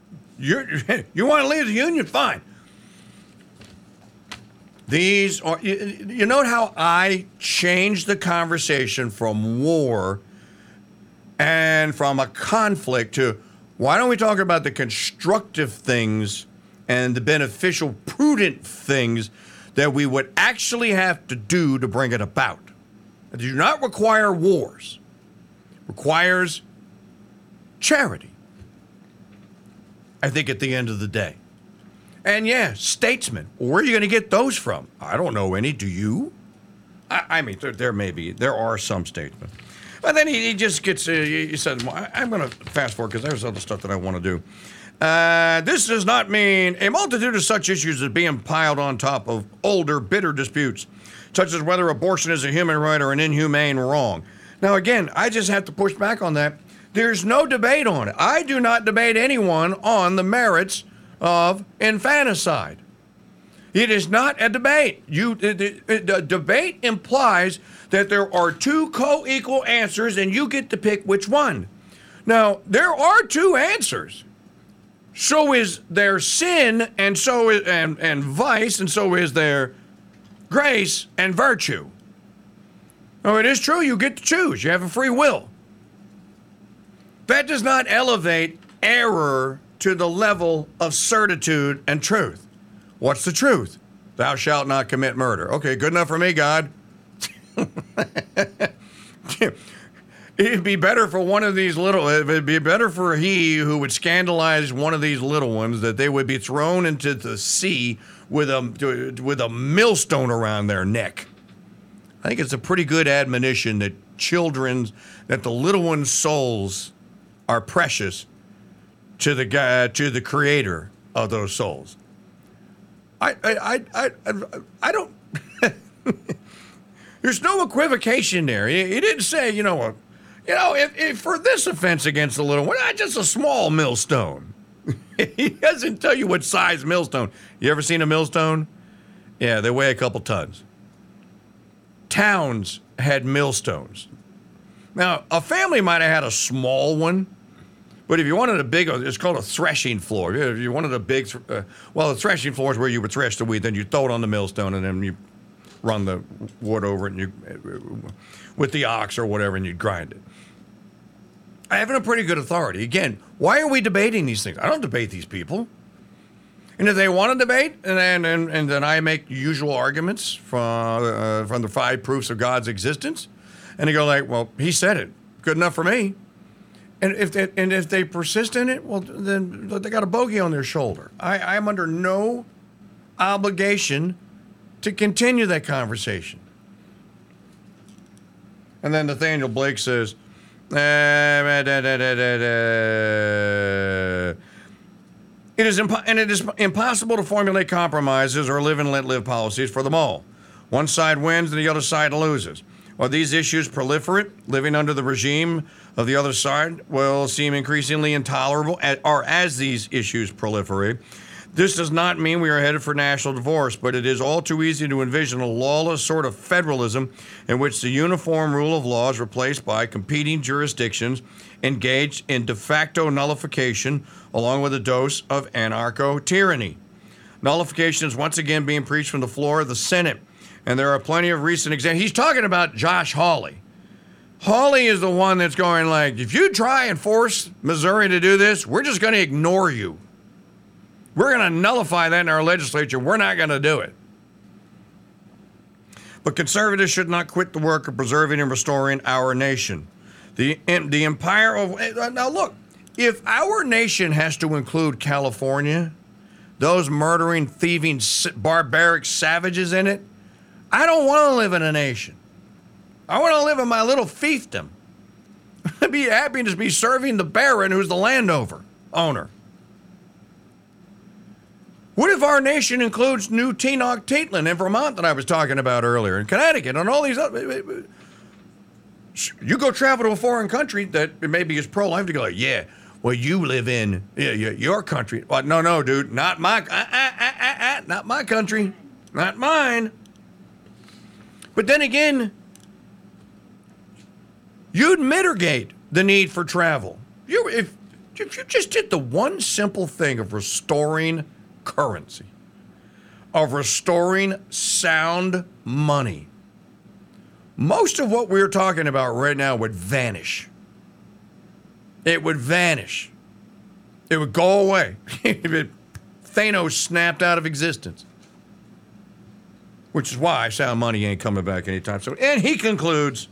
you 0.39 1.05
you 1.13 1.25
want 1.25 1.43
to 1.43 1.47
leave 1.47 1.67
the 1.67 1.73
union? 1.73 2.05
Fine. 2.05 2.41
These 4.87 5.41
are, 5.41 5.59
you, 5.61 5.75
you 6.07 6.25
note 6.25 6.47
how 6.47 6.73
I 6.75 7.25
changed 7.37 8.07
the 8.07 8.15
conversation 8.15 9.09
from 9.11 9.63
war 9.63 10.19
and 11.37 11.93
from 11.93 12.19
a 12.19 12.27
conflict 12.27 13.13
to 13.15 13.39
why 13.77 13.97
don't 13.97 14.09
we 14.09 14.17
talk 14.17 14.39
about 14.39 14.63
the 14.63 14.71
constructive 14.71 15.71
things 15.71 16.47
and 16.87 17.15
the 17.15 17.21
beneficial, 17.21 17.95
prudent 18.05 18.65
things 18.65 19.29
that 19.79 19.93
we 19.93 20.05
would 20.05 20.29
actually 20.35 20.91
have 20.91 21.25
to 21.27 21.37
do 21.37 21.79
to 21.79 21.87
bring 21.87 22.11
it 22.11 22.19
about. 22.19 22.59
It 23.31 23.37
do 23.37 23.55
not 23.55 23.81
require 23.81 24.33
wars. 24.33 24.99
It 25.71 25.87
requires 25.87 26.61
charity. 27.79 28.29
I 30.21 30.29
think 30.29 30.49
at 30.49 30.59
the 30.59 30.75
end 30.75 30.89
of 30.89 30.99
the 30.99 31.07
day. 31.07 31.37
And 32.25 32.45
yeah, 32.45 32.73
statesmen. 32.73 33.47
Where 33.57 33.79
are 33.79 33.83
you 33.85 33.91
going 33.91 34.01
to 34.01 34.07
get 34.07 34.29
those 34.29 34.57
from? 34.57 34.89
I 34.99 35.15
don't 35.15 35.33
know 35.33 35.53
any. 35.53 35.71
Do 35.71 35.87
you? 35.87 36.33
I, 37.09 37.23
I 37.29 37.41
mean, 37.41 37.57
there, 37.61 37.71
there, 37.71 37.93
may 37.93 38.11
be. 38.11 38.33
There 38.33 38.53
are 38.53 38.77
some 38.77 39.05
statesmen. 39.05 39.49
But 40.01 40.13
then 40.13 40.27
he, 40.27 40.47
he 40.47 40.53
just 40.55 40.83
gets, 40.83 41.07
uh, 41.07 41.13
he 41.13 41.55
said, 41.55 41.83
well, 41.83 41.95
I, 41.95 42.09
I'm 42.15 42.29
going 42.29 42.41
to 42.41 42.53
fast 42.65 42.95
forward 42.95 43.13
because 43.13 43.23
there's 43.23 43.45
other 43.45 43.61
stuff 43.61 43.81
that 43.83 43.91
I 43.91 43.95
want 43.95 44.17
to 44.17 44.21
do. 44.21 44.43
Uh, 45.01 45.61
this 45.61 45.87
does 45.87 46.05
not 46.05 46.29
mean 46.29 46.75
a 46.81 46.89
multitude 46.89 47.33
of 47.33 47.43
such 47.43 47.69
issues 47.69 48.01
is 48.01 48.09
being 48.09 48.39
piled 48.39 48.79
on 48.79 48.97
top 48.97 49.29
of 49.29 49.45
older, 49.63 49.99
bitter 49.99 50.33
disputes, 50.33 50.87
such 51.33 51.53
as 51.53 51.61
whether 51.61 51.87
abortion 51.87 52.31
is 52.31 52.43
a 52.43 52.51
human 52.51 52.77
right 52.77 53.01
or 53.01 53.13
an 53.13 53.19
inhumane 53.19 53.77
wrong. 53.77 54.23
Now, 54.61 54.75
again, 54.75 55.09
I 55.15 55.29
just 55.29 55.49
have 55.49 55.63
to 55.65 55.71
push 55.71 55.93
back 55.93 56.21
on 56.21 56.33
that. 56.33 56.59
There's 56.91 57.23
no 57.23 57.45
debate 57.45 57.87
on 57.87 58.09
it. 58.09 58.15
I 58.17 58.43
do 58.43 58.59
not 58.59 58.83
debate 58.83 59.15
anyone 59.15 59.73
on 59.75 60.17
the 60.17 60.23
merits 60.23 60.83
of 61.21 61.63
infanticide. 61.79 62.79
It 63.73 63.91
is 63.91 64.09
not 64.09 64.41
a 64.41 64.49
debate. 64.49 65.03
You, 65.07 65.35
the, 65.35 65.53
the, 65.53 65.99
the 65.99 66.21
debate 66.21 66.79
implies 66.81 67.59
that 67.91 68.09
there 68.09 68.33
are 68.35 68.51
two 68.51 68.89
co-equal 68.89 69.63
answers, 69.65 70.17
and 70.17 70.33
you 70.33 70.49
get 70.49 70.69
to 70.71 70.77
pick 70.77 71.03
which 71.03 71.29
one. 71.29 71.69
Now, 72.25 72.59
there 72.65 72.93
are 72.93 73.23
two 73.23 73.55
answers 73.55 74.25
so 75.19 75.51
is 75.51 75.81
their 75.89 76.17
sin, 76.21 76.89
and 76.97 77.17
so 77.17 77.49
is 77.49 77.67
and, 77.67 77.99
and 77.99 78.23
vice, 78.23 78.79
and 78.79 78.89
so 78.89 79.15
is 79.15 79.33
their 79.33 79.75
grace 80.49 81.07
and 81.17 81.35
virtue. 81.35 81.89
Oh, 83.25 83.35
it 83.35 83.45
is 83.45 83.59
true, 83.59 83.81
you 83.81 83.97
get 83.97 84.15
to 84.15 84.23
choose. 84.23 84.63
You 84.63 84.71
have 84.71 84.81
a 84.81 84.87
free 84.87 85.09
will. 85.09 85.49
That 87.27 87.47
does 87.47 87.61
not 87.61 87.85
elevate 87.89 88.59
error 88.81 89.59
to 89.79 89.93
the 89.93 90.07
level 90.07 90.69
of 90.79 90.93
certitude 90.93 91.83
and 91.85 92.01
truth. 92.01 92.47
What's 92.99 93.25
the 93.25 93.33
truth? 93.33 93.77
Thou 94.15 94.35
shalt 94.35 94.69
not 94.69 94.87
commit 94.87 95.17
murder. 95.17 95.53
Okay, 95.55 95.75
good 95.75 95.91
enough 95.91 96.07
for 96.07 96.17
me, 96.17 96.31
God. 96.31 96.71
It'd 100.39 100.63
be 100.63 100.77
better 100.77 101.05
for 101.09 101.19
one 101.19 101.43
of 101.43 101.53
these 101.53 101.75
little. 101.75 102.07
It'd 102.07 102.45
be 102.45 102.59
better 102.59 102.89
for 102.89 103.17
he 103.17 103.57
who 103.57 103.77
would 103.79 103.91
scandalize 103.91 104.71
one 104.71 104.93
of 104.93 105.01
these 105.01 105.19
little 105.19 105.53
ones 105.53 105.81
that 105.81 105.97
they 105.97 106.07
would 106.07 106.27
be 106.27 106.37
thrown 106.37 106.85
into 106.85 107.13
the 107.13 107.37
sea 107.37 107.99
with 108.29 108.49
a 108.49 109.17
with 109.21 109.41
a 109.41 109.49
millstone 109.49 110.31
around 110.31 110.67
their 110.67 110.85
neck. 110.85 111.27
I 112.23 112.29
think 112.29 112.39
it's 112.39 112.53
a 112.53 112.57
pretty 112.57 112.85
good 112.85 113.05
admonition 113.05 113.79
that 113.79 113.91
children's 114.17 114.93
that 115.27 115.43
the 115.43 115.51
little 115.51 115.83
ones' 115.83 116.09
souls 116.09 116.93
are 117.49 117.59
precious 117.59 118.25
to 119.17 119.35
the 119.35 119.43
guy 119.43 119.89
to 119.89 120.09
the 120.09 120.21
creator 120.21 120.89
of 121.13 121.31
those 121.31 121.53
souls. 121.53 121.97
I 123.19 123.35
I 123.43 123.81
I 123.93 124.11
I, 124.25 124.43
I 124.83 124.91
don't. 124.93 125.13
There's 127.21 127.41
no 127.41 127.61
equivocation 127.61 128.45
there. 128.45 128.69
He, 128.69 128.85
he 128.85 129.01
didn't 129.01 129.23
say, 129.23 129.49
you 129.49 129.63
know, 129.63 129.95
you 130.49 130.55
know, 130.55 130.73
if, 130.73 130.97
if 130.97 131.19
for 131.19 131.37
this 131.37 131.67
offense 131.67 132.07
against 132.07 132.35
the 132.35 132.43
little 132.43 132.65
one, 132.65 132.75
not 132.79 132.95
just 132.95 133.15
a 133.15 133.23
small 133.23 133.69
millstone. 133.69 134.55
he 135.37 135.49
doesn't 135.49 136.01
tell 136.01 136.15
you 136.15 136.25
what 136.25 136.43
size 136.43 136.83
millstone. 136.83 137.29
You 137.59 137.69
ever 137.69 137.83
seen 137.83 138.01
a 138.01 138.07
millstone? 138.07 138.67
Yeah, 139.39 139.61
they 139.61 139.69
weigh 139.69 139.91
a 139.91 139.95
couple 139.95 140.19
tons. 140.21 140.63
Towns 142.09 142.79
had 142.97 143.25
millstones. 143.25 144.07
Now, 144.95 145.23
a 145.29 145.39
family 145.39 145.81
might 145.81 146.01
have 146.01 146.11
had 146.11 146.23
a 146.23 146.31
small 146.31 146.97
one, 146.97 147.27
but 148.07 148.19
if 148.19 148.25
you 148.25 148.35
wanted 148.35 148.59
a 148.59 148.63
big, 148.63 148.89
one, 148.89 149.05
it's 149.05 149.17
called 149.17 149.37
a 149.37 149.43
threshing 149.43 149.99
floor. 149.99 150.33
If 150.33 150.57
you 150.57 150.71
wanted 150.71 150.93
a 150.93 150.99
big, 150.99 151.29
uh, 151.47 151.61
well, 151.93 152.09
the 152.09 152.19
threshing 152.19 152.53
floor 152.53 152.71
is 152.71 152.79
where 152.79 152.89
you 152.89 153.01
would 153.01 153.11
thresh 153.11 153.35
the 153.35 153.45
wheat, 153.45 153.61
then 153.61 153.75
you 153.75 153.83
throw 153.83 154.05
it 154.05 154.11
on 154.11 154.21
the 154.21 154.27
millstone, 154.27 154.73
and 154.73 154.83
then 154.83 155.03
you 155.03 155.15
run 155.81 156.05
the 156.05 156.23
wood 156.61 156.83
over 156.83 157.07
it, 157.07 157.13
and 157.13 157.19
you, 157.19 157.31
with 158.57 158.71
the 158.71 158.85
ox 158.85 159.17
or 159.17 159.25
whatever, 159.25 159.55
and 159.55 159.65
you'd 159.65 159.79
grind 159.79 160.11
it. 160.11 160.21
I 161.71 161.77
have 161.77 161.89
a 161.91 162.01
pretty 162.01 162.23
good 162.23 162.37
authority. 162.37 162.83
Again, 162.83 163.19
why 163.37 163.61
are 163.61 163.67
we 163.67 163.79
debating 163.79 164.25
these 164.25 164.43
things? 164.43 164.57
I 164.57 164.67
don't 164.67 164.81
debate 164.81 165.11
these 165.11 165.25
people. 165.25 165.67
And 166.79 166.87
if 166.87 166.95
they 166.95 167.09
want 167.09 167.33
to 167.33 167.45
debate, 167.45 167.75
and, 167.83 168.25
and, 168.25 168.49
and 168.49 168.69
then 168.69 168.83
I 168.83 169.01
make 169.01 169.29
usual 169.29 169.73
arguments 169.73 170.33
from, 170.33 171.03
uh, 171.03 171.45
from 171.45 171.61
the 171.61 171.67
five 171.67 172.03
proofs 172.03 172.29
of 172.29 172.37
God's 172.37 172.67
existence, 172.67 173.27
and 173.77 173.87
they 173.87 173.93
go 173.93 174.05
like, 174.05 174.27
"Well, 174.27 174.49
he 174.57 174.71
said 174.71 174.97
it. 174.97 175.09
Good 175.41 175.57
enough 175.57 175.75
for 175.75 175.83
me." 175.83 176.15
And 177.01 177.15
if 177.15 177.31
they, 177.31 177.49
and 177.55 177.71
if 177.71 177.87
they 177.89 178.03
persist 178.03 178.55
in 178.55 178.69
it, 178.69 178.83
well, 178.83 179.01
then 179.01 179.67
they 179.67 179.89
got 179.89 180.03
a 180.03 180.07
bogey 180.07 180.39
on 180.39 180.51
their 180.51 180.63
shoulder. 180.63 181.11
I, 181.19 181.55
I'm 181.55 181.67
under 181.67 181.87
no 181.87 182.45
obligation 183.17 184.17
to 184.81 184.91
continue 184.91 185.45
that 185.45 185.63
conversation. 185.65 186.39
And 188.81 188.93
then 188.93 189.07
Nathaniel 189.07 189.49
Blake 189.49 189.77
says, 189.77 190.15
"Eh, 190.71 190.75
da, 190.75 191.63
da, 191.63 191.81
da, 191.81 191.97
da, 191.97 192.37
da." 192.37 192.39
It 195.57 195.65
is 195.67 195.77
impo- 195.77 196.03
and 196.05 196.17
it 196.17 196.31
is 196.31 196.41
impossible 196.57 197.17
to 197.17 197.23
formulate 197.23 197.67
compromises 197.67 198.47
or 198.47 198.61
live 198.61 198.79
and 198.79 198.91
let 198.91 199.03
live 199.03 199.25
policies 199.25 199.69
for 199.69 199.83
them 199.83 199.93
all. 199.93 200.23
One 200.69 200.87
side 200.87 201.17
wins 201.17 201.51
and 201.51 201.59
the 201.59 201.67
other 201.67 201.81
side 201.81 202.13
loses. 202.13 202.63
While 202.95 203.09
these 203.09 203.33
issues 203.33 203.67
proliferate, 203.67 204.31
living 204.47 204.75
under 204.75 204.93
the 204.93 205.03
regime 205.03 205.63
of 205.97 206.07
the 206.07 206.15
other 206.15 206.31
side 206.31 206.81
will 206.89 207.27
seem 207.27 207.53
increasingly 207.53 208.13
intolerable, 208.13 208.79
or 209.03 209.23
as 209.25 209.57
these 209.57 209.89
issues 209.91 210.31
proliferate. 210.31 210.99
This 211.53 211.75
does 211.75 211.91
not 211.91 212.19
mean 212.19 212.41
we 212.41 212.49
are 212.49 212.59
headed 212.59 212.83
for 212.83 212.93
national 212.93 213.33
divorce, 213.33 213.75
but 213.75 213.95
it 213.95 214.05
is 214.05 214.21
all 214.21 214.41
too 214.41 214.61
easy 214.61 214.87
to 214.87 215.01
envision 215.01 215.41
a 215.41 215.47
lawless 215.47 216.01
sort 216.01 216.25
of 216.25 216.35
federalism 216.35 217.11
in 217.47 217.57
which 217.59 217.81
the 217.81 217.89
uniform 217.89 218.53
rule 218.53 218.77
of 218.77 218.85
law 218.85 219.09
is 219.09 219.19
replaced 219.19 219.65
by 219.65 219.85
competing 219.87 220.41
jurisdictions 220.41 221.21
engaged 221.63 222.23
in 222.29 222.45
de 222.45 222.55
facto 222.55 223.09
nullification 223.09 224.05
along 224.33 224.61
with 224.61 224.73
a 224.73 224.79
dose 224.79 225.23
of 225.29 225.51
anarcho 225.53 226.23
tyranny. 226.23 226.77
Nullification 227.41 228.07
is 228.07 228.15
once 228.15 228.37
again 228.37 228.65
being 228.65 228.83
preached 228.83 229.09
from 229.09 229.21
the 229.21 229.27
floor 229.27 229.61
of 229.61 229.67
the 229.67 229.75
Senate, 229.75 230.19
and 230.65 230.77
there 230.77 230.91
are 230.91 230.99
plenty 230.99 231.29
of 231.29 231.41
recent 231.41 231.73
examples. 231.73 232.03
He's 232.03 232.11
talking 232.11 232.45
about 232.45 232.75
Josh 232.75 233.13
Hawley. 233.13 233.59
Hawley 234.41 234.85
is 234.85 235.01
the 235.01 235.09
one 235.09 235.39
that's 235.39 235.55
going 235.55 235.87
like, 235.87 236.19
if 236.19 236.33
you 236.33 236.51
try 236.53 236.85
and 236.85 236.99
force 236.99 237.49
Missouri 237.63 238.07
to 238.07 238.19
do 238.19 238.37
this, 238.37 238.67
we're 238.67 238.83
just 238.83 239.01
going 239.01 239.13
to 239.13 239.19
ignore 239.19 239.71
you. 239.71 239.97
We're 241.15 241.35
going 241.35 241.51
to 241.51 241.59
nullify 241.59 242.09
that 242.09 242.21
in 242.21 242.29
our 242.29 242.43
legislature. 242.43 242.99
We're 242.99 243.17
not 243.17 243.37
going 243.37 243.49
to 243.49 243.59
do 243.59 243.79
it. 243.79 243.93
But 246.23 246.35
conservatives 246.35 246.91
should 246.91 247.09
not 247.09 247.27
quit 247.27 247.53
the 247.53 247.59
work 247.59 247.87
of 247.87 247.95
preserving 247.97 248.39
and 248.41 248.51
restoring 248.51 249.01
our 249.05 249.33
nation. 249.33 249.87
The, 250.35 250.59
the 250.67 251.05
empire 251.05 251.55
of. 251.55 251.79
eh, 251.79 252.09
Now, 252.09 252.29
look, 252.29 252.53
if 252.97 253.25
our 253.25 253.63
nation 253.63 254.11
has 254.11 254.37
to 254.37 254.55
include 254.55 254.99
California, 254.99 255.91
those 256.59 256.89
murdering, 256.89 257.47
thieving, 257.47 258.01
barbaric 258.35 259.05
savages 259.05 259.73
in 259.73 259.87
it, 259.87 260.01
I 260.71 260.85
don't 260.85 261.07
want 261.07 261.31
to 261.31 261.35
live 261.35 261.53
in 261.53 261.61
a 261.61 261.71
nation. 261.71 262.15
I 263.07 263.19
want 263.19 263.33
to 263.33 263.43
live 263.43 263.59
in 263.59 263.67
my 263.67 263.81
little 263.81 264.05
fiefdom. 264.05 264.67
I'd 265.81 265.91
be 265.91 266.03
happy 266.03 266.43
to 266.43 266.55
be 266.55 266.69
serving 266.69 267.17
the 267.17 267.23
baron 267.23 267.71
who's 267.71 267.87
the 267.87 267.95
landowner 267.95 268.61
owner. 268.93 269.29
What 271.99 272.11
if 272.11 272.23
our 272.23 272.39
nation 272.39 272.81
includes 272.81 273.29
New 273.29 273.51
Tenochtitlan 273.51 274.49
in 274.49 274.55
Vermont 274.55 274.95
that 274.95 275.03
I 275.03 275.11
was 275.11 275.25
talking 275.25 275.59
about 275.59 275.83
earlier, 275.83 276.17
in 276.17 276.27
Connecticut, 276.27 276.77
and 276.77 276.87
all 276.87 277.01
these 277.01 277.17
other. 277.17 277.83
You 279.41 279.57
go 279.57 279.69
travel 279.71 280.05
to 280.05 280.11
a 280.11 280.15
foreign 280.15 280.47
country 280.47 280.85
that 280.85 281.21
maybe 281.21 281.57
is 281.57 281.67
pro-life. 281.67 282.05
to 282.05 282.13
go, 282.13 282.25
yeah, 282.27 282.63
well, 283.01 283.13
you 283.13 283.45
live 283.45 283.67
in 283.67 284.01
yeah, 284.15 284.31
yeah, 284.31 284.51
your 284.51 284.81
country. 284.81 285.25
Well, 285.27 285.43
no, 285.43 285.59
no, 285.59 285.83
dude, 285.83 286.13
not 286.13 286.39
my, 286.39 286.59
uh, 286.59 286.85
uh, 286.89 287.11
uh, 287.19 287.31
uh, 287.37 287.55
uh, 287.59 287.81
not 287.85 288.07
my 288.07 288.23
country, 288.23 288.71
not 289.11 289.35
mine. 289.35 289.91
But 291.53 291.67
then 291.67 291.81
again, 291.81 292.31
you'd 294.71 295.01
mitigate 295.01 295.71
the 295.91 296.05
need 296.05 296.31
for 296.31 296.45
travel. 296.45 296.97
You, 297.27 297.49
if, 297.49 297.75
if 298.15 298.37
you 298.37 298.45
just 298.45 298.71
did 298.71 298.89
the 298.89 298.97
one 298.97 299.41
simple 299.41 299.85
thing 299.85 300.19
of 300.19 300.31
restoring 300.31 301.25
currency, 301.69 302.25
of 303.33 303.53
restoring 303.53 304.35
sound 304.49 305.45
money, 305.63 306.27
most 307.55 307.99
of 307.99 308.09
what 308.09 308.29
we're 308.29 308.47
talking 308.47 308.87
about 308.87 309.11
right 309.11 309.37
now 309.37 309.55
would 309.55 309.73
vanish. 309.73 310.49
It 312.05 312.23
would 312.23 312.37
vanish. 312.37 313.11
It 314.09 314.17
would 314.17 314.33
go 314.33 314.61
away. 314.61 314.95
if 315.23 315.67
Thanos 316.25 316.71
snapped 316.71 317.21
out 317.21 317.37
of 317.37 317.45
existence. 317.45 318.05
Which 319.91 320.11
is 320.11 320.17
why 320.17 320.49
sound 320.49 320.79
money 320.79 321.05
ain't 321.05 321.19
coming 321.19 321.43
back 321.43 321.67
anytime 321.67 322.01
soon. 322.01 322.17
And 322.19 322.41
he 322.41 322.57
concludes 322.57 323.27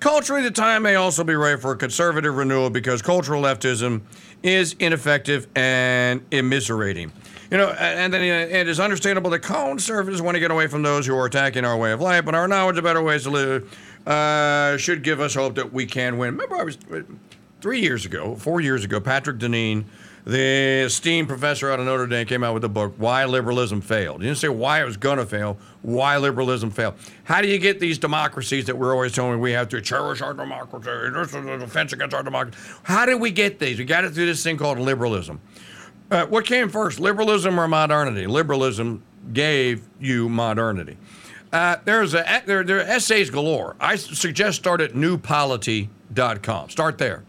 Culturally, 0.00 0.42
the 0.42 0.50
time 0.50 0.82
may 0.82 0.94
also 0.94 1.24
be 1.24 1.34
right 1.34 1.58
for 1.58 1.72
a 1.72 1.76
conservative 1.76 2.36
renewal 2.36 2.68
because 2.68 3.00
cultural 3.00 3.42
leftism 3.42 4.02
is 4.42 4.74
ineffective 4.78 5.46
and 5.56 6.28
immiserating. 6.30 7.10
You 7.50 7.58
know, 7.58 7.70
and 7.70 8.12
then 8.12 8.22
it 8.22 8.68
is 8.68 8.80
understandable 8.80 9.30
that 9.30 9.38
conservatives 9.38 10.20
want 10.20 10.34
to 10.34 10.40
get 10.40 10.50
away 10.50 10.66
from 10.66 10.82
those 10.82 11.06
who 11.06 11.16
are 11.16 11.26
attacking 11.26 11.64
our 11.64 11.76
way 11.76 11.92
of 11.92 12.00
life, 12.00 12.24
but 12.24 12.34
our 12.34 12.48
knowledge 12.48 12.76
of 12.76 12.84
better 12.84 13.02
ways 13.02 13.22
to 13.22 13.30
live 13.30 13.78
uh, 14.06 14.76
should 14.76 15.02
give 15.02 15.20
us 15.20 15.34
hope 15.34 15.54
that 15.54 15.72
we 15.72 15.86
can 15.86 16.18
win. 16.18 16.32
Remember, 16.32 16.56
I 16.56 16.64
was 16.64 16.76
three 17.60 17.80
years 17.80 18.04
ago, 18.04 18.34
four 18.34 18.60
years 18.60 18.84
ago, 18.84 19.00
Patrick 19.00 19.38
Deneen, 19.38 19.84
the 20.26 20.84
esteemed 20.86 21.28
professor 21.28 21.70
out 21.70 21.78
of 21.78 21.86
Notre 21.86 22.08
Dame, 22.08 22.26
came 22.26 22.42
out 22.42 22.52
with 22.52 22.62
the 22.62 22.68
book 22.68 22.94
"Why 22.98 23.24
Liberalism 23.24 23.80
Failed." 23.80 24.20
He 24.20 24.26
didn't 24.26 24.38
say 24.38 24.48
why 24.48 24.82
it 24.82 24.84
was 24.84 24.96
going 24.96 25.18
to 25.18 25.26
fail, 25.26 25.56
why 25.82 26.16
liberalism 26.16 26.70
failed. 26.70 26.94
How 27.24 27.40
do 27.40 27.46
you 27.48 27.58
get 27.58 27.78
these 27.78 27.96
democracies 27.96 28.66
that 28.66 28.76
we're 28.76 28.92
always 28.92 29.12
telling 29.12 29.38
we 29.38 29.52
have 29.52 29.68
to 29.68 29.80
cherish 29.80 30.20
our 30.20 30.34
democracy? 30.34 30.90
This 31.14 31.28
is 31.28 31.34
a 31.34 31.58
defense 31.58 31.92
against 31.92 32.12
our 32.12 32.24
democracy. 32.24 32.58
How 32.82 33.06
did 33.06 33.20
we 33.20 33.30
get 33.30 33.60
these? 33.60 33.78
We 33.78 33.84
got 33.84 34.04
it 34.04 34.14
through 34.14 34.26
this 34.26 34.42
thing 34.42 34.56
called 34.56 34.80
liberalism. 34.80 35.40
Uh, 36.10 36.26
what 36.26 36.44
came 36.44 36.68
first, 36.68 36.98
liberalism 36.98 37.58
or 37.58 37.68
modernity? 37.68 38.26
Liberalism 38.26 39.04
gave 39.32 39.88
you 40.00 40.28
modernity. 40.28 40.96
Uh, 41.52 41.76
there's 41.84 42.14
a 42.14 42.42
there, 42.46 42.64
there 42.64 42.78
are 42.78 42.82
essays 42.82 43.30
galore. 43.30 43.76
I 43.78 43.94
suggest 43.94 44.58
start 44.58 44.80
at 44.80 44.92
newpolity.com. 44.92 46.70
Start 46.70 46.98
there. 46.98 47.22